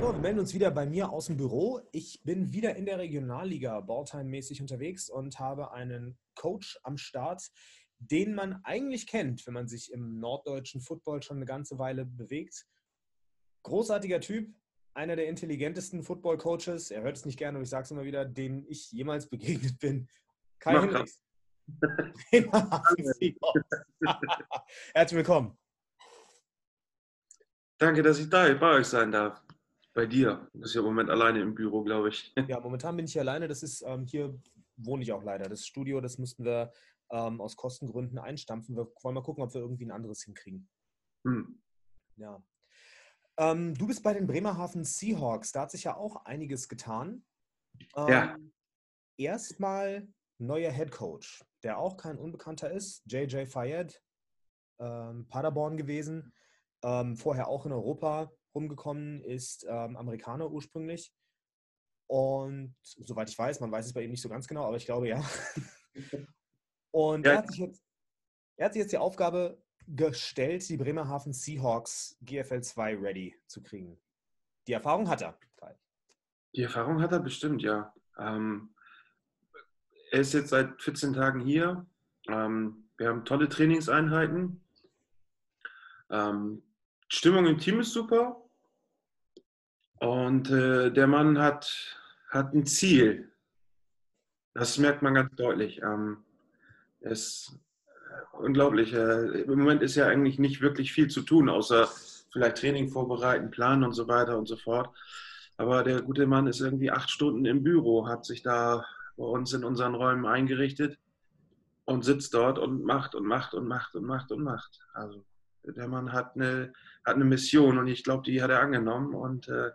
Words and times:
So, 0.00 0.12
wir 0.12 0.20
melden 0.20 0.38
uns 0.38 0.54
wieder 0.54 0.70
bei 0.70 0.86
mir 0.86 1.10
aus 1.10 1.26
dem 1.26 1.36
Büro. 1.36 1.80
Ich 1.92 2.22
bin 2.24 2.52
wieder 2.52 2.76
in 2.76 2.86
der 2.86 2.98
Regionalliga 2.98 3.80
Balltime-mäßig 3.80 4.60
unterwegs 4.60 5.10
und 5.10 5.38
habe 5.38 5.72
einen 5.72 6.18
Coach 6.34 6.78
am 6.82 6.96
Start, 6.96 7.50
den 7.98 8.34
man 8.34 8.60
eigentlich 8.64 9.06
kennt, 9.06 9.46
wenn 9.46 9.54
man 9.54 9.68
sich 9.68 9.92
im 9.92 10.20
norddeutschen 10.20 10.80
Football 10.80 11.22
schon 11.22 11.38
eine 11.38 11.46
ganze 11.46 11.78
Weile 11.78 12.06
bewegt. 12.06 12.66
Großartiger 13.64 14.20
Typ, 14.20 14.54
einer 14.94 15.16
der 15.16 15.28
intelligentesten 15.28 16.02
Football-Coaches, 16.02 16.90
er 16.90 17.02
hört 17.02 17.16
es 17.16 17.24
nicht 17.24 17.38
gerne 17.38 17.58
und 17.58 17.64
ich 17.64 17.70
sage 17.70 17.84
es 17.84 17.90
immer 17.90 18.04
wieder, 18.04 18.24
dem 18.24 18.64
ich 18.68 18.90
jemals 18.92 19.28
begegnet 19.28 19.78
bin. 19.78 20.08
Kai 20.58 20.80
Hendricks. 20.80 21.20
Herzlich 24.94 25.16
willkommen. 25.16 25.58
Danke, 27.78 28.02
dass 28.02 28.18
ich 28.18 28.28
da 28.28 28.52
bei 28.54 28.76
euch 28.76 28.86
sein 28.86 29.12
darf. 29.12 29.42
Bei 29.94 30.06
dir. 30.06 30.48
Du 30.52 30.60
bist 30.60 30.74
ja 30.74 30.80
im 30.80 30.86
Moment 30.86 31.10
alleine 31.10 31.40
im 31.40 31.54
Büro, 31.54 31.82
glaube 31.82 32.10
ich. 32.10 32.32
Ja, 32.48 32.60
momentan 32.60 32.96
bin 32.96 33.06
ich 33.06 33.12
hier 33.12 33.22
alleine. 33.22 33.48
Das 33.48 33.62
ist 33.62 33.82
ähm, 33.82 34.06
hier 34.06 34.38
wohne 34.76 35.02
ich 35.02 35.12
auch 35.12 35.22
leider. 35.22 35.48
Das 35.48 35.66
Studio, 35.66 36.00
das 36.00 36.18
müssten 36.18 36.44
wir 36.44 36.72
ähm, 37.10 37.40
aus 37.40 37.56
Kostengründen 37.56 38.18
einstampfen. 38.18 38.76
Wir 38.76 38.88
wollen 39.02 39.14
mal 39.14 39.22
gucken, 39.22 39.42
ob 39.42 39.54
wir 39.54 39.60
irgendwie 39.60 39.86
ein 39.86 39.90
anderes 39.90 40.22
hinkriegen. 40.22 40.68
Hm. 41.26 41.60
Ja. 42.16 42.42
Ähm, 43.38 43.74
du 43.74 43.86
bist 43.86 44.02
bei 44.02 44.14
den 44.14 44.26
Bremerhaven 44.26 44.84
Seahawks. 44.84 45.52
Da 45.52 45.62
hat 45.62 45.70
sich 45.70 45.84
ja 45.84 45.96
auch 45.96 46.24
einiges 46.24 46.68
getan. 46.68 47.24
ja. 47.96 48.34
Ähm, 48.34 48.52
erstmal 49.16 50.08
neuer 50.38 50.70
Head 50.70 50.90
Coach, 50.90 51.44
der 51.62 51.78
auch 51.78 51.96
kein 51.96 52.18
Unbekannter 52.18 52.70
ist. 52.70 53.02
JJ 53.06 53.46
Fayed, 53.46 54.00
ähm, 54.80 55.26
Paderborn 55.28 55.76
gewesen. 55.76 56.32
Ähm, 56.82 57.16
vorher 57.16 57.48
auch 57.48 57.66
in 57.66 57.72
Europa 57.72 58.30
rumgekommen, 58.54 59.22
ist 59.22 59.66
ähm, 59.68 59.96
Amerikaner 59.96 60.50
ursprünglich. 60.50 61.12
Und 62.06 62.74
soweit 62.82 63.28
ich 63.28 63.38
weiß, 63.38 63.60
man 63.60 63.70
weiß 63.70 63.86
es 63.86 63.92
bei 63.92 64.02
ihm 64.02 64.10
nicht 64.10 64.22
so 64.22 64.28
ganz 64.28 64.48
genau, 64.48 64.64
aber 64.64 64.76
ich 64.76 64.86
glaube 64.86 65.08
ja. 65.08 65.22
Und 66.90 67.26
ja. 67.26 67.32
Er, 67.32 67.38
hat 67.38 67.48
sich 67.48 67.58
jetzt, 67.58 67.82
er 68.56 68.66
hat 68.66 68.72
sich 68.72 68.80
jetzt 68.80 68.92
die 68.92 68.98
Aufgabe 68.98 69.62
gestellt, 69.86 70.68
die 70.68 70.76
Bremerhaven 70.76 71.32
Seahawks 71.32 72.16
GFL 72.22 72.62
2 72.62 72.96
ready 72.96 73.34
zu 73.46 73.62
kriegen. 73.62 73.98
Die 74.66 74.72
Erfahrung 74.72 75.08
hat 75.08 75.22
er. 75.22 75.38
Die 76.54 76.62
Erfahrung 76.62 77.00
hat 77.02 77.12
er 77.12 77.20
bestimmt, 77.20 77.62
ja. 77.62 77.92
Ähm, 78.18 78.74
er 80.10 80.20
ist 80.20 80.32
jetzt 80.32 80.48
seit 80.48 80.80
14 80.80 81.12
Tagen 81.12 81.40
hier. 81.40 81.86
Ähm, 82.28 82.90
wir 82.96 83.08
haben 83.08 83.24
tolle 83.24 83.48
Trainingseinheiten. 83.48 84.64
Ähm, 86.10 86.62
Stimmung 87.08 87.46
im 87.46 87.58
Team 87.58 87.80
ist 87.80 87.92
super. 87.92 88.36
Und 90.00 90.50
äh, 90.50 90.92
der 90.92 91.06
Mann 91.06 91.38
hat, 91.38 91.96
hat 92.30 92.54
ein 92.54 92.66
Ziel. 92.66 93.32
Das 94.54 94.78
merkt 94.78 95.02
man 95.02 95.14
ganz 95.14 95.34
deutlich. 95.34 95.80
Ähm, 95.82 96.18
es 97.00 97.58
unglaublich. 98.32 98.92
Äh, 98.92 99.42
Im 99.42 99.58
Moment 99.58 99.82
ist 99.82 99.96
ja 99.96 100.06
eigentlich 100.06 100.38
nicht 100.38 100.60
wirklich 100.60 100.92
viel 100.92 101.08
zu 101.08 101.22
tun, 101.22 101.48
außer 101.48 101.88
vielleicht 102.32 102.58
Training 102.58 102.88
vorbereiten, 102.88 103.50
planen 103.50 103.84
und 103.84 103.94
so 103.94 104.06
weiter 104.08 104.38
und 104.38 104.46
so 104.46 104.56
fort. 104.56 104.94
Aber 105.56 105.82
der 105.82 106.02
gute 106.02 106.26
Mann 106.26 106.46
ist 106.46 106.60
irgendwie 106.60 106.90
acht 106.90 107.10
Stunden 107.10 107.44
im 107.44 107.64
Büro, 107.64 108.06
hat 108.06 108.24
sich 108.24 108.42
da 108.42 108.84
bei 109.16 109.24
uns 109.24 109.52
in 109.52 109.64
unseren 109.64 109.94
Räumen 109.94 110.26
eingerichtet 110.26 110.98
und 111.84 112.04
sitzt 112.04 112.34
dort 112.34 112.58
und 112.58 112.84
macht 112.84 113.14
und 113.14 113.26
macht 113.26 113.54
und 113.54 113.66
macht 113.66 113.96
und 113.96 114.04
macht 114.04 114.30
und 114.30 114.42
macht. 114.42 114.80
Also 114.92 115.24
der 115.64 115.88
Mann 115.88 116.12
hat 116.12 116.34
eine, 116.34 116.72
hat 117.04 117.16
eine 117.16 117.24
Mission 117.24 117.78
und 117.78 117.88
ich 117.88 118.04
glaube, 118.04 118.22
die 118.24 118.42
hat 118.42 118.50
er 118.50 118.60
angenommen. 118.60 119.14
Und 119.14 119.48
äh, 119.48 119.70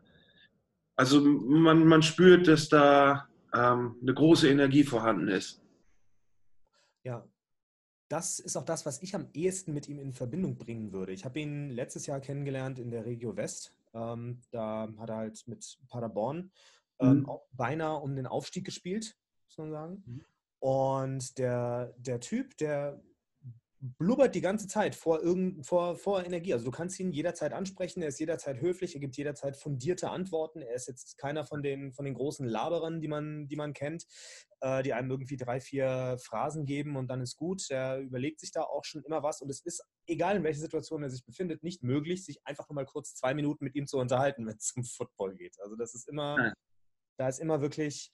also 0.95 1.21
man, 1.21 1.85
man 1.85 2.01
spürt, 2.01 2.47
dass 2.47 2.69
da 2.69 3.27
ähm, 3.53 3.95
eine 4.01 4.13
große 4.13 4.49
Energie 4.49 4.83
vorhanden 4.83 5.27
ist. 5.27 5.61
Ja, 7.03 7.25
das 8.09 8.39
ist 8.39 8.55
auch 8.55 8.65
das, 8.65 8.85
was 8.85 9.01
ich 9.01 9.15
am 9.15 9.27
ehesten 9.33 9.73
mit 9.73 9.87
ihm 9.87 9.99
in 9.99 10.13
Verbindung 10.13 10.57
bringen 10.57 10.91
würde. 10.91 11.13
Ich 11.13 11.25
habe 11.25 11.39
ihn 11.39 11.69
letztes 11.69 12.05
Jahr 12.05 12.19
kennengelernt 12.19 12.79
in 12.79 12.91
der 12.91 13.05
Regio 13.05 13.35
West. 13.35 13.75
Ähm, 13.93 14.41
da 14.51 14.87
hat 14.97 15.09
er 15.09 15.17
halt 15.17 15.47
mit 15.47 15.77
Paderborn 15.89 16.51
ähm, 16.99 17.19
mhm. 17.19 17.29
auch 17.29 17.45
beinahe 17.51 17.97
um 17.97 18.15
den 18.15 18.27
Aufstieg 18.27 18.65
gespielt, 18.65 19.17
muss 19.47 19.57
man 19.57 19.71
sagen. 19.71 20.03
Mhm. 20.05 20.25
Und 20.59 21.37
der, 21.37 21.93
der 21.97 22.19
Typ, 22.19 22.55
der 22.57 23.01
blubbert 23.83 24.33
die 24.33 24.41
ganze 24.41 24.67
Zeit 24.67 24.95
vor, 24.95 25.21
irgend, 25.21 25.65
vor, 25.65 25.97
vor 25.97 26.25
Energie. 26.25 26.53
Also 26.53 26.63
du 26.63 26.71
kannst 26.71 26.97
ihn 27.01 27.11
jederzeit 27.11 27.51
ansprechen, 27.51 28.01
er 28.01 28.07
ist 28.07 28.19
jederzeit 28.19 28.61
höflich, 28.61 28.95
er 28.95 29.01
gibt 29.01 29.17
jederzeit 29.17 29.57
fundierte 29.57 30.09
Antworten. 30.09 30.61
Er 30.61 30.73
ist 30.73 30.87
jetzt 30.87 31.17
keiner 31.17 31.43
von 31.43 31.61
den, 31.61 31.91
von 31.91 32.05
den 32.05 32.13
großen 32.13 32.47
Laberern, 32.47 33.01
die 33.01 33.09
man, 33.09 33.49
die 33.49 33.57
man 33.57 33.73
kennt, 33.73 34.05
äh, 34.61 34.83
die 34.83 34.93
einem 34.93 35.11
irgendwie 35.11 35.35
drei, 35.35 35.59
vier 35.59 36.17
Phrasen 36.17 36.65
geben 36.65 36.95
und 36.95 37.09
dann 37.09 37.19
ist 37.19 37.35
gut. 37.35 37.69
Er 37.69 37.99
überlegt 37.99 38.39
sich 38.39 38.51
da 38.51 38.61
auch 38.61 38.85
schon 38.85 39.03
immer 39.03 39.21
was 39.21 39.41
und 39.41 39.49
es 39.49 39.59
ist, 39.59 39.83
egal 40.07 40.37
in 40.37 40.43
welcher 40.43 40.61
Situation 40.61 41.03
er 41.03 41.09
sich 41.09 41.25
befindet, 41.25 41.61
nicht 41.61 41.83
möglich, 41.83 42.23
sich 42.23 42.39
einfach 42.45 42.69
nur 42.69 42.75
mal 42.75 42.85
kurz 42.85 43.15
zwei 43.15 43.33
Minuten 43.33 43.65
mit 43.65 43.75
ihm 43.75 43.85
zu 43.85 43.97
unterhalten, 43.97 44.45
wenn 44.47 44.55
es 44.55 44.67
zum 44.67 44.85
Football 44.85 45.35
geht. 45.35 45.57
Also 45.61 45.75
das 45.75 45.93
ist 45.93 46.07
immer, 46.07 46.37
ja. 46.39 46.53
da 47.17 47.27
ist 47.27 47.39
immer 47.39 47.59
wirklich 47.59 48.13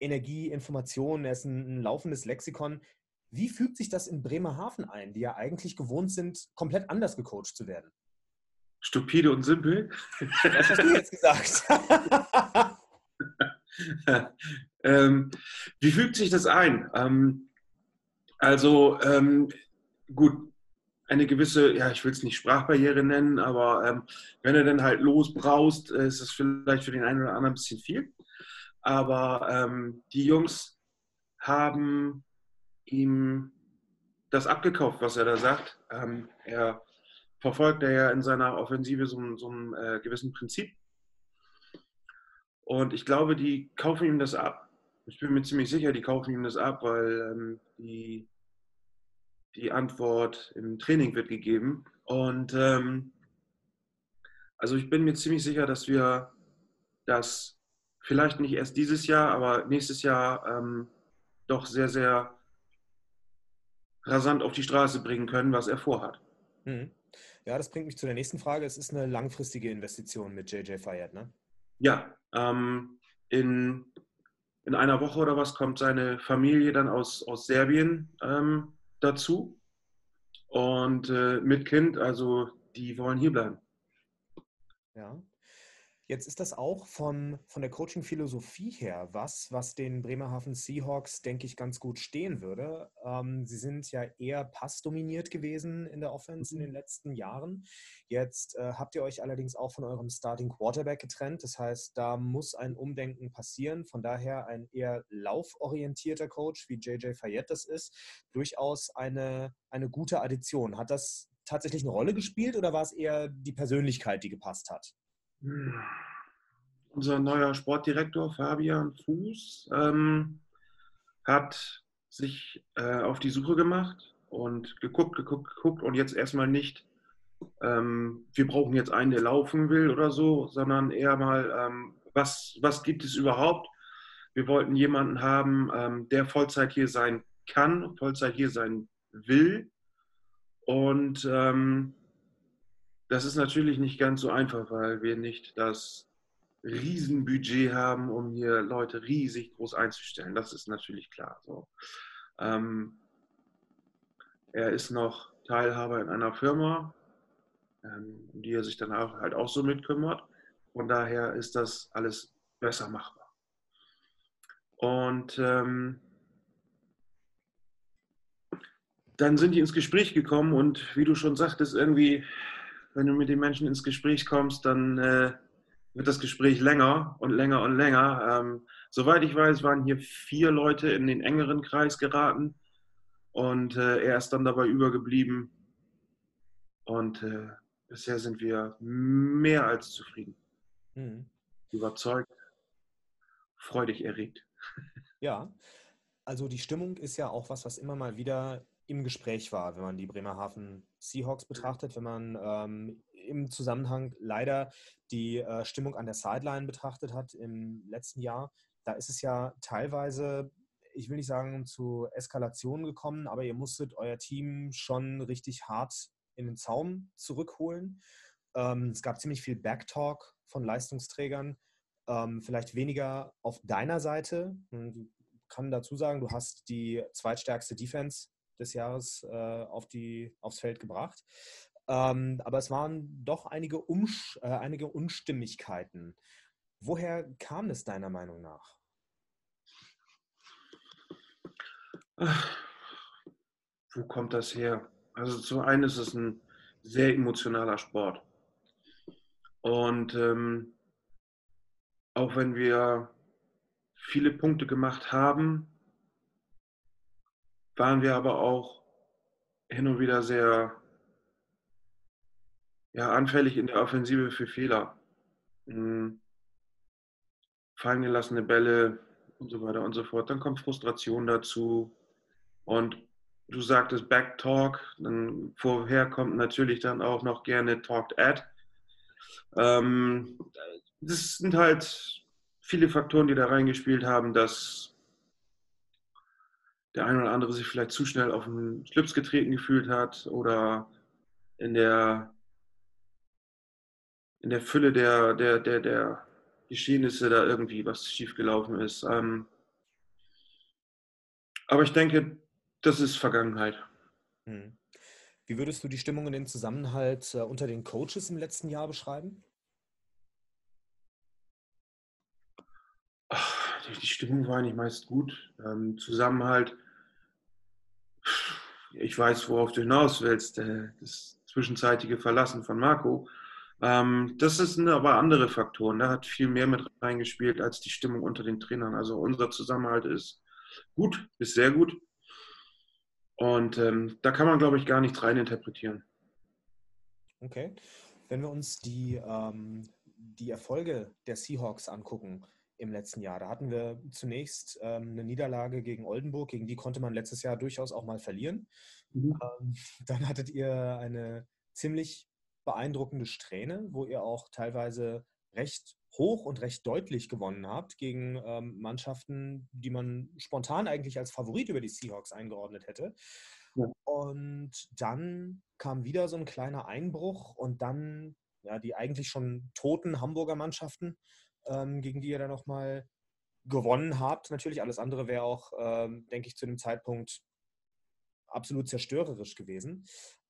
Energie, 0.00 0.50
Information, 0.50 1.26
er 1.26 1.32
ist 1.32 1.44
ein, 1.44 1.76
ein 1.78 1.82
laufendes 1.82 2.24
Lexikon. 2.24 2.80
Wie 3.36 3.48
fügt 3.48 3.76
sich 3.76 3.88
das 3.88 4.06
in 4.06 4.22
Bremerhaven 4.22 4.88
ein, 4.88 5.12
die 5.12 5.20
ja 5.20 5.34
eigentlich 5.34 5.76
gewohnt 5.76 6.12
sind, 6.12 6.38
komplett 6.54 6.88
anders 6.88 7.16
gecoacht 7.16 7.56
zu 7.56 7.66
werden? 7.66 7.90
Stupide 8.78 9.32
und 9.32 9.42
simpel. 9.42 9.90
Was 10.20 10.70
hast 10.70 10.82
du 10.82 10.94
jetzt 10.94 11.10
gesagt? 11.10 11.64
ähm, 14.84 15.32
wie 15.80 15.90
fügt 15.90 16.14
sich 16.14 16.30
das 16.30 16.46
ein? 16.46 16.88
Ähm, 16.94 17.48
also 18.38 19.00
ähm, 19.00 19.48
gut, 20.14 20.52
eine 21.08 21.26
gewisse, 21.26 21.72
ja, 21.72 21.90
ich 21.90 22.04
will 22.04 22.12
es 22.12 22.22
nicht 22.22 22.36
Sprachbarriere 22.36 23.02
nennen, 23.02 23.40
aber 23.40 23.84
ähm, 23.88 24.02
wenn 24.42 24.54
er 24.54 24.62
dann 24.62 24.82
halt 24.82 25.00
losbraust, 25.00 25.90
äh, 25.90 26.06
ist 26.06 26.20
es 26.20 26.30
vielleicht 26.30 26.84
für 26.84 26.92
den 26.92 27.02
einen 27.02 27.22
oder 27.22 27.30
anderen 27.30 27.46
ein 27.46 27.54
bisschen 27.54 27.80
viel. 27.80 28.12
Aber 28.80 29.48
ähm, 29.50 30.04
die 30.12 30.24
Jungs 30.24 30.78
haben 31.40 32.22
ihm 32.86 33.52
das 34.30 34.46
abgekauft, 34.46 35.00
was 35.00 35.16
er 35.16 35.24
da 35.24 35.36
sagt. 35.36 35.78
Ähm, 35.90 36.28
er 36.44 36.82
verfolgt 37.40 37.82
er 37.82 37.90
ja 37.92 38.10
in 38.10 38.22
seiner 38.22 38.56
Offensive 38.56 39.06
so, 39.06 39.36
so 39.36 39.50
ein 39.50 39.74
äh, 39.74 40.00
gewissen 40.02 40.32
Prinzip. 40.32 40.74
Und 42.64 42.92
ich 42.92 43.04
glaube, 43.04 43.36
die 43.36 43.70
kaufen 43.76 44.06
ihm 44.06 44.18
das 44.18 44.34
ab. 44.34 44.68
Ich 45.06 45.20
bin 45.20 45.34
mir 45.34 45.42
ziemlich 45.42 45.68
sicher, 45.68 45.92
die 45.92 46.00
kaufen 46.00 46.32
ihm 46.32 46.42
das 46.42 46.56
ab, 46.56 46.82
weil 46.82 47.32
ähm, 47.32 47.60
die, 47.76 48.26
die 49.54 49.70
Antwort 49.70 50.52
im 50.54 50.78
Training 50.78 51.14
wird 51.14 51.28
gegeben. 51.28 51.84
Und 52.04 52.54
ähm, 52.54 53.12
also 54.56 54.76
ich 54.76 54.88
bin 54.88 55.04
mir 55.04 55.14
ziemlich 55.14 55.44
sicher, 55.44 55.66
dass 55.66 55.88
wir 55.88 56.32
das 57.06 57.58
vielleicht 58.00 58.40
nicht 58.40 58.54
erst 58.54 58.76
dieses 58.76 59.06
Jahr, 59.06 59.30
aber 59.30 59.66
nächstes 59.66 60.02
Jahr 60.02 60.46
ähm, 60.48 60.88
doch 61.46 61.66
sehr, 61.66 61.88
sehr 61.88 62.34
rasant 64.04 64.42
auf 64.42 64.52
die 64.52 64.62
Straße 64.62 65.02
bringen 65.02 65.26
können, 65.26 65.52
was 65.52 65.68
er 65.68 65.78
vorhat. 65.78 66.20
Mhm. 66.64 66.90
Ja, 67.46 67.58
das 67.58 67.70
bringt 67.70 67.86
mich 67.86 67.98
zu 67.98 68.06
der 68.06 68.14
nächsten 68.14 68.38
Frage. 68.38 68.64
Es 68.64 68.78
ist 68.78 68.90
eine 68.90 69.06
langfristige 69.06 69.70
Investition 69.70 70.34
mit 70.34 70.50
JJ 70.50 70.78
Fayed, 70.78 71.12
ne? 71.12 71.30
Ja, 71.78 72.14
ähm, 72.32 72.98
in, 73.28 73.84
in 74.64 74.74
einer 74.74 75.00
Woche 75.00 75.18
oder 75.20 75.36
was 75.36 75.54
kommt 75.54 75.78
seine 75.78 76.18
Familie 76.18 76.72
dann 76.72 76.88
aus, 76.88 77.22
aus 77.26 77.46
Serbien 77.46 78.08
ähm, 78.22 78.72
dazu. 79.00 79.58
Und 80.48 81.10
äh, 81.10 81.40
mit 81.40 81.66
Kind, 81.66 81.98
also 81.98 82.48
die 82.76 82.96
wollen 82.96 83.18
hier 83.18 83.32
bleiben. 83.32 83.58
Ja. 84.94 85.20
Jetzt 86.14 86.28
ist 86.28 86.38
das 86.38 86.52
auch 86.52 86.86
von, 86.86 87.40
von 87.48 87.60
der 87.60 87.72
Coaching-Philosophie 87.72 88.70
her 88.70 89.08
was, 89.10 89.50
was 89.50 89.74
den 89.74 90.00
Bremerhaven 90.00 90.54
Seahawks, 90.54 91.22
denke 91.22 91.44
ich, 91.44 91.56
ganz 91.56 91.80
gut 91.80 91.98
stehen 91.98 92.40
würde. 92.40 92.88
Ähm, 93.04 93.44
sie 93.48 93.56
sind 93.56 93.90
ja 93.90 94.04
eher 94.20 94.44
passdominiert 94.44 95.32
gewesen 95.32 95.88
in 95.88 95.98
der 95.98 96.12
Offense 96.12 96.54
mhm. 96.54 96.60
in 96.60 96.66
den 96.68 96.72
letzten 96.72 97.10
Jahren. 97.10 97.64
Jetzt 98.06 98.54
äh, 98.54 98.74
habt 98.74 98.94
ihr 98.94 99.02
euch 99.02 99.24
allerdings 99.24 99.56
auch 99.56 99.72
von 99.72 99.82
eurem 99.82 100.08
Starting 100.08 100.50
Quarterback 100.50 101.00
getrennt. 101.00 101.42
Das 101.42 101.58
heißt, 101.58 101.98
da 101.98 102.16
muss 102.16 102.54
ein 102.54 102.76
Umdenken 102.76 103.32
passieren. 103.32 103.84
Von 103.84 104.00
daher 104.00 104.46
ein 104.46 104.68
eher 104.70 105.02
lauforientierter 105.08 106.28
Coach, 106.28 106.68
wie 106.68 106.78
JJ 106.78 107.14
Fayette 107.14 107.46
das 107.48 107.64
ist, 107.64 107.92
durchaus 108.30 108.90
eine, 108.94 109.52
eine 109.68 109.90
gute 109.90 110.20
Addition. 110.20 110.78
Hat 110.78 110.92
das 110.92 111.28
tatsächlich 111.44 111.82
eine 111.82 111.90
Rolle 111.90 112.14
gespielt 112.14 112.54
oder 112.54 112.72
war 112.72 112.82
es 112.82 112.92
eher 112.92 113.26
die 113.26 113.52
Persönlichkeit, 113.52 114.22
die 114.22 114.28
gepasst 114.28 114.70
hat? 114.70 114.94
Unser 116.90 117.18
neuer 117.18 117.54
Sportdirektor 117.54 118.32
Fabian 118.34 118.94
Fuß 119.04 119.70
ähm, 119.74 120.40
hat 121.26 121.82
sich 122.08 122.64
äh, 122.76 123.00
auf 123.00 123.18
die 123.18 123.30
Suche 123.30 123.56
gemacht 123.56 124.14
und 124.28 124.80
geguckt, 124.80 125.16
geguckt, 125.16 125.54
geguckt 125.56 125.82
und 125.82 125.94
jetzt 125.94 126.14
erstmal 126.14 126.46
nicht 126.46 126.86
ähm, 127.62 128.26
wir 128.34 128.46
brauchen 128.46 128.74
jetzt 128.74 128.92
einen, 128.92 129.10
der 129.10 129.22
laufen 129.22 129.68
will 129.68 129.90
oder 129.90 130.10
so, 130.10 130.48
sondern 130.48 130.90
eher 130.90 131.16
mal, 131.16 131.52
ähm, 131.56 131.94
was, 132.12 132.58
was 132.60 132.82
gibt 132.82 133.04
es 133.04 133.16
überhaupt? 133.16 133.68
Wir 134.34 134.46
wollten 134.48 134.76
jemanden 134.76 135.20
haben, 135.22 135.70
ähm, 135.74 136.08
der 136.08 136.26
Vollzeit 136.26 136.72
hier 136.72 136.88
sein 136.88 137.22
kann, 137.48 137.96
Vollzeit 137.96 138.34
hier 138.34 138.50
sein 138.50 138.88
will. 139.12 139.70
Und 140.66 141.28
ähm, 141.30 141.94
das 143.08 143.24
ist 143.24 143.36
natürlich 143.36 143.78
nicht 143.78 143.98
ganz 143.98 144.20
so 144.20 144.30
einfach, 144.30 144.70
weil 144.70 145.02
wir 145.02 145.16
nicht 145.16 145.56
das 145.56 146.08
Riesenbudget 146.64 147.72
haben, 147.74 148.10
um 148.10 148.30
hier 148.30 148.62
Leute 148.62 149.02
riesig 149.02 149.54
groß 149.56 149.74
einzustellen. 149.74 150.34
Das 150.34 150.52
ist 150.52 150.68
natürlich 150.68 151.10
klar. 151.10 151.38
So. 151.44 151.68
Ähm, 152.38 152.98
er 154.52 154.70
ist 154.70 154.90
noch 154.90 155.30
Teilhaber 155.46 156.00
in 156.00 156.08
einer 156.08 156.32
Firma, 156.32 156.94
ähm, 157.84 158.30
die 158.32 158.52
er 158.52 158.64
sich 158.64 158.76
dann 158.76 158.92
auch, 158.92 159.20
halt 159.20 159.34
auch 159.34 159.48
so 159.48 159.62
mitkümmert. 159.62 160.22
Von 160.72 160.88
daher 160.88 161.34
ist 161.34 161.54
das 161.54 161.90
alles 161.92 162.34
besser 162.60 162.88
machbar. 162.88 163.30
Und 164.76 165.38
ähm, 165.38 166.00
dann 169.16 169.36
sind 169.36 169.52
die 169.52 169.60
ins 169.60 169.72
Gespräch 169.72 170.14
gekommen 170.14 170.52
und 170.52 170.96
wie 170.96 171.04
du 171.04 171.14
schon 171.14 171.36
sagtest, 171.36 171.74
irgendwie, 171.74 172.24
wenn 172.94 173.06
du 173.06 173.12
mit 173.12 173.28
den 173.28 173.40
Menschen 173.40 173.66
ins 173.66 173.82
Gespräch 173.82 174.24
kommst, 174.24 174.64
dann 174.64 174.98
äh, 174.98 175.32
wird 175.94 176.08
das 176.08 176.20
Gespräch 176.20 176.60
länger 176.60 177.16
und 177.18 177.30
länger 177.30 177.62
und 177.62 177.76
länger. 177.76 178.40
Ähm, 178.40 178.66
soweit 178.90 179.22
ich 179.22 179.34
weiß, 179.34 179.62
waren 179.62 179.84
hier 179.84 179.98
vier 179.98 180.50
Leute 180.50 180.88
in 180.90 181.06
den 181.06 181.20
engeren 181.20 181.62
Kreis 181.62 181.98
geraten 181.98 182.54
und 183.32 183.76
äh, 183.76 184.04
er 184.04 184.16
ist 184.16 184.30
dann 184.30 184.44
dabei 184.44 184.66
übergeblieben. 184.66 185.50
Und 186.84 187.22
äh, 187.22 187.48
bisher 187.88 188.18
sind 188.18 188.40
wir 188.40 188.76
mehr 188.80 189.66
als 189.66 189.90
zufrieden. 189.90 190.36
Mhm. 190.94 191.26
Überzeugt, 191.70 192.32
freudig 193.56 194.04
erregt. 194.04 194.44
Ja, 195.20 195.50
also 196.24 196.48
die 196.48 196.58
Stimmung 196.58 196.98
ist 196.98 197.16
ja 197.16 197.28
auch 197.28 197.48
was, 197.48 197.64
was 197.64 197.78
immer 197.78 197.96
mal 197.96 198.16
wieder 198.16 198.64
im 198.86 199.04
Gespräch 199.04 199.52
war, 199.52 199.76
wenn 199.76 199.82
man 199.82 199.96
die 199.96 200.06
Bremerhaven 200.06 200.86
Seahawks 200.98 201.46
betrachtet, 201.46 201.96
wenn 201.96 202.02
man 202.02 202.38
ähm, 202.40 203.02
im 203.12 203.50
Zusammenhang 203.50 204.14
leider 204.18 204.70
die 205.10 205.38
äh, 205.38 205.64
Stimmung 205.64 205.96
an 205.96 206.06
der 206.06 206.14
Sideline 206.14 206.66
betrachtet 206.66 207.12
hat 207.12 207.34
im 207.34 207.82
letzten 207.88 208.20
Jahr. 208.20 208.52
Da 208.84 208.92
ist 208.92 209.08
es 209.08 209.22
ja 209.22 209.54
teilweise, 209.60 210.50
ich 210.94 211.08
will 211.08 211.16
nicht 211.16 211.26
sagen 211.26 211.66
zu 211.66 212.08
Eskalationen 212.12 212.84
gekommen, 212.84 213.26
aber 213.26 213.44
ihr 213.44 213.54
musstet 213.54 213.94
euer 213.96 214.18
Team 214.18 214.70
schon 214.72 215.22
richtig 215.22 215.64
hart 215.64 216.10
in 216.36 216.46
den 216.46 216.56
Zaum 216.56 217.10
zurückholen. 217.16 218.02
Ähm, 218.54 218.90
es 218.90 219.02
gab 219.02 219.20
ziemlich 219.20 219.42
viel 219.42 219.56
Backtalk 219.56 220.34
von 220.46 220.64
Leistungsträgern. 220.64 221.56
Ähm, 222.06 222.42
vielleicht 222.42 222.74
weniger 222.74 223.32
auf 223.42 223.60
deiner 223.64 223.98
Seite. 223.98 224.56
Ich 224.70 225.48
kann 225.48 225.70
dazu 225.70 225.96
sagen, 225.96 226.20
du 226.20 226.28
hast 226.30 226.68
die 226.68 227.02
zweitstärkste 227.12 227.74
Defense 227.74 228.28
des 228.58 228.74
Jahres 228.74 229.24
äh, 229.24 229.64
auf 229.64 229.88
die, 229.88 230.36
aufs 230.40 230.60
Feld 230.60 230.80
gebracht. 230.80 231.24
Ähm, 231.86 232.40
aber 232.44 232.58
es 232.58 232.70
waren 232.70 233.24
doch 233.24 233.46
einige, 233.46 233.78
Umsch 233.78 234.38
äh, 234.42 234.48
einige 234.48 234.86
Unstimmigkeiten. 234.86 236.16
Woher 236.80 237.24
kam 237.38 237.70
es 237.70 237.84
deiner 237.84 238.10
Meinung 238.10 238.40
nach? 238.40 238.76
Ach, 242.16 242.56
wo 243.94 244.04
kommt 244.04 244.32
das 244.32 244.54
her? 244.54 244.90
Also 245.14 245.38
zum 245.38 245.60
einen 245.60 245.84
ist 245.84 245.98
es 245.98 246.14
ein 246.14 246.40
sehr 246.82 247.14
emotionaler 247.14 247.78
Sport. 247.78 248.22
Und 249.62 250.14
ähm, 250.14 250.74
auch 252.14 252.36
wenn 252.36 252.54
wir 252.54 253.10
viele 253.94 254.32
Punkte 254.32 254.66
gemacht 254.66 255.12
haben, 255.12 255.73
waren 257.76 258.02
wir 258.02 258.14
aber 258.14 258.38
auch 258.38 258.82
hin 259.68 259.86
und 259.86 259.98
wieder 259.98 260.22
sehr 260.22 260.74
ja, 262.92 263.12
anfällig 263.12 263.56
in 263.56 263.66
der 263.66 263.82
Offensive 263.82 264.30
für 264.30 264.46
Fehler. 264.46 264.96
Hm. 265.66 266.20
Fallen 267.76 268.02
gelassene 268.02 268.42
Bälle 268.42 269.00
und 269.38 269.50
so 269.50 269.60
weiter 269.62 269.82
und 269.82 269.94
so 269.94 270.04
fort. 270.04 270.30
Dann 270.30 270.40
kommt 270.40 270.60
Frustration 270.60 271.26
dazu. 271.26 271.94
Und 272.64 272.96
du 273.48 273.60
sagtest 273.60 274.08
Backtalk. 274.08 274.80
Dann 274.98 275.52
vorher 275.56 276.06
kommt 276.08 276.36
natürlich 276.36 276.80
dann 276.80 277.02
auch 277.02 277.24
noch 277.24 277.42
gerne 277.42 277.82
Talked 277.82 278.18
at. 278.18 278.46
Ähm, 279.56 280.38
das 281.00 281.38
sind 281.38 281.54
halt 281.54 282.22
viele 282.60 282.88
Faktoren, 282.88 283.26
die 283.26 283.34
da 283.34 283.46
reingespielt 283.46 284.04
haben, 284.04 284.32
dass 284.32 284.93
der 286.94 287.06
eine 287.06 287.22
oder 287.22 287.32
andere 287.32 287.52
sich 287.52 287.66
vielleicht 287.66 287.90
zu 287.90 288.06
schnell 288.06 288.30
auf 288.30 288.44
den 288.44 288.86
Schlips 288.86 289.14
getreten 289.14 289.50
gefühlt 289.50 289.88
hat 289.88 290.26
oder 290.28 290.88
in 291.58 291.74
der, 291.74 292.32
in 294.40 294.50
der 294.50 294.60
Fülle 294.60 294.92
der, 294.92 295.34
der, 295.34 295.58
der, 295.58 295.80
der 295.80 296.26
Geschehnisse 296.68 297.28
da 297.28 297.44
irgendwie 297.44 297.84
was 297.84 298.06
schiefgelaufen 298.06 298.80
ist. 298.80 299.02
Ähm, 299.04 299.46
aber 301.66 301.82
ich 301.82 301.92
denke, 301.92 302.36
das 302.82 303.00
ist 303.00 303.16
Vergangenheit. 303.16 303.82
Hm. 304.46 304.76
Wie 305.46 305.58
würdest 305.58 305.82
du 305.84 305.88
die 305.88 305.98
Stimmung 305.98 306.26
und 306.26 306.32
den 306.32 306.46
Zusammenhalt 306.46 307.34
äh, 307.34 307.40
unter 307.40 307.66
den 307.66 307.84
Coaches 307.84 308.30
im 308.30 308.36
letzten 308.36 308.68
Jahr 308.68 308.86
beschreiben? 308.86 309.42
Ach, 313.28 313.88
die 314.00 314.06
Stimmung 314.06 314.46
war 314.46 314.58
eigentlich 314.58 314.74
meist 314.74 315.06
gut. 315.06 315.52
Ähm, 315.64 315.98
Zusammenhalt 315.98 316.76
ich 318.98 319.18
weiß, 319.18 319.48
worauf 319.48 319.72
du 319.72 319.80
hinaus 319.82 320.22
willst, 320.22 320.58
äh, 320.58 320.88
das 321.00 321.40
zwischenzeitige 321.46 322.18
Verlassen 322.18 322.62
von 322.62 322.78
Marco. 322.78 323.28
Ähm, 323.80 324.36
das 324.38 324.56
sind 324.56 324.88
aber 324.88 325.14
andere 325.14 325.48
Faktoren. 325.48 325.98
Da 325.98 326.08
hat 326.08 326.26
viel 326.26 326.48
mehr 326.48 326.66
mit 326.66 326.86
reingespielt 327.00 327.60
als 327.60 327.80
die 327.80 327.90
Stimmung 327.90 328.22
unter 328.22 328.42
den 328.42 328.60
Trainern. 328.60 328.94
Also 328.94 329.18
unser 329.18 329.50
Zusammenhalt 329.50 330.04
ist 330.04 330.42
gut, 330.94 331.28
ist 331.38 331.54
sehr 331.54 331.70
gut. 331.70 331.96
Und 333.36 333.78
ähm, 333.78 334.18
da 334.22 334.30
kann 334.30 334.46
man, 334.46 334.58
glaube 334.58 334.78
ich, 334.78 334.86
gar 334.86 335.00
nichts 335.00 335.22
reininterpretieren. 335.22 336.04
Okay. 337.40 337.74
Wenn 338.28 338.40
wir 338.40 338.48
uns 338.48 338.78
die, 338.78 339.16
ähm, 339.16 339.88
die 340.16 340.50
Erfolge 340.50 341.14
der 341.26 341.36
Seahawks 341.36 341.88
angucken, 341.88 342.46
im 342.84 342.92
letzten 342.92 343.20
Jahr. 343.20 343.40
Da 343.40 343.48
hatten 343.48 343.70
wir 343.70 344.00
zunächst 344.10 344.78
ähm, 344.82 345.10
eine 345.10 345.24
Niederlage 345.24 345.82
gegen 345.82 346.06
Oldenburg, 346.06 346.50
gegen 346.50 346.66
die 346.66 346.76
konnte 346.76 347.00
man 347.00 347.14
letztes 347.14 347.42
Jahr 347.42 347.56
durchaus 347.56 347.92
auch 347.92 348.04
mal 348.04 348.20
verlieren. 348.20 348.68
Mhm. 349.12 349.36
Ähm, 349.42 349.74
dann 350.06 350.28
hattet 350.28 350.50
ihr 350.50 350.98
eine 350.98 351.46
ziemlich 351.72 352.28
beeindruckende 352.64 353.26
Strähne, 353.26 353.86
wo 353.90 354.04
ihr 354.06 354.22
auch 354.22 354.48
teilweise 354.50 355.24
recht 355.54 355.96
hoch 356.16 356.44
und 356.44 356.60
recht 356.60 356.86
deutlich 356.86 357.28
gewonnen 357.28 357.66
habt 357.66 357.96
gegen 357.98 358.40
ähm, 358.44 358.78
Mannschaften, 358.78 359.68
die 359.72 359.90
man 359.90 360.30
spontan 360.36 360.86
eigentlich 360.86 361.18
als 361.18 361.32
Favorit 361.32 361.68
über 361.68 361.80
die 361.80 361.88
Seahawks 361.88 362.32
eingeordnet 362.32 362.86
hätte. 362.86 363.14
Ja. 363.74 363.86
Und 364.04 364.70
dann 365.00 365.62
kam 365.78 366.04
wieder 366.04 366.28
so 366.28 366.36
ein 366.36 366.44
kleiner 366.44 366.86
Einbruch 366.86 367.54
und 367.56 367.82
dann 367.82 368.36
ja, 368.62 368.78
die 368.78 368.94
eigentlich 368.94 369.28
schon 369.28 369.70
toten 369.74 370.20
Hamburger 370.20 370.54
Mannschaften 370.54 371.16
ähm, 371.66 372.00
gegen 372.00 372.20
die 372.20 372.28
ihr 372.28 372.38
dann 372.38 372.50
nochmal 372.50 373.08
gewonnen 373.64 374.20
habt. 374.20 374.50
Natürlich, 374.50 374.82
alles 374.82 374.98
andere 374.98 375.26
wäre 375.26 375.42
auch, 375.42 375.72
ähm, 375.78 376.26
denke 376.30 376.48
ich, 376.48 376.56
zu 376.56 376.66
dem 376.66 376.78
Zeitpunkt 376.78 377.42
absolut 378.48 378.88
zerstörerisch 378.88 379.54
gewesen. 379.54 380.06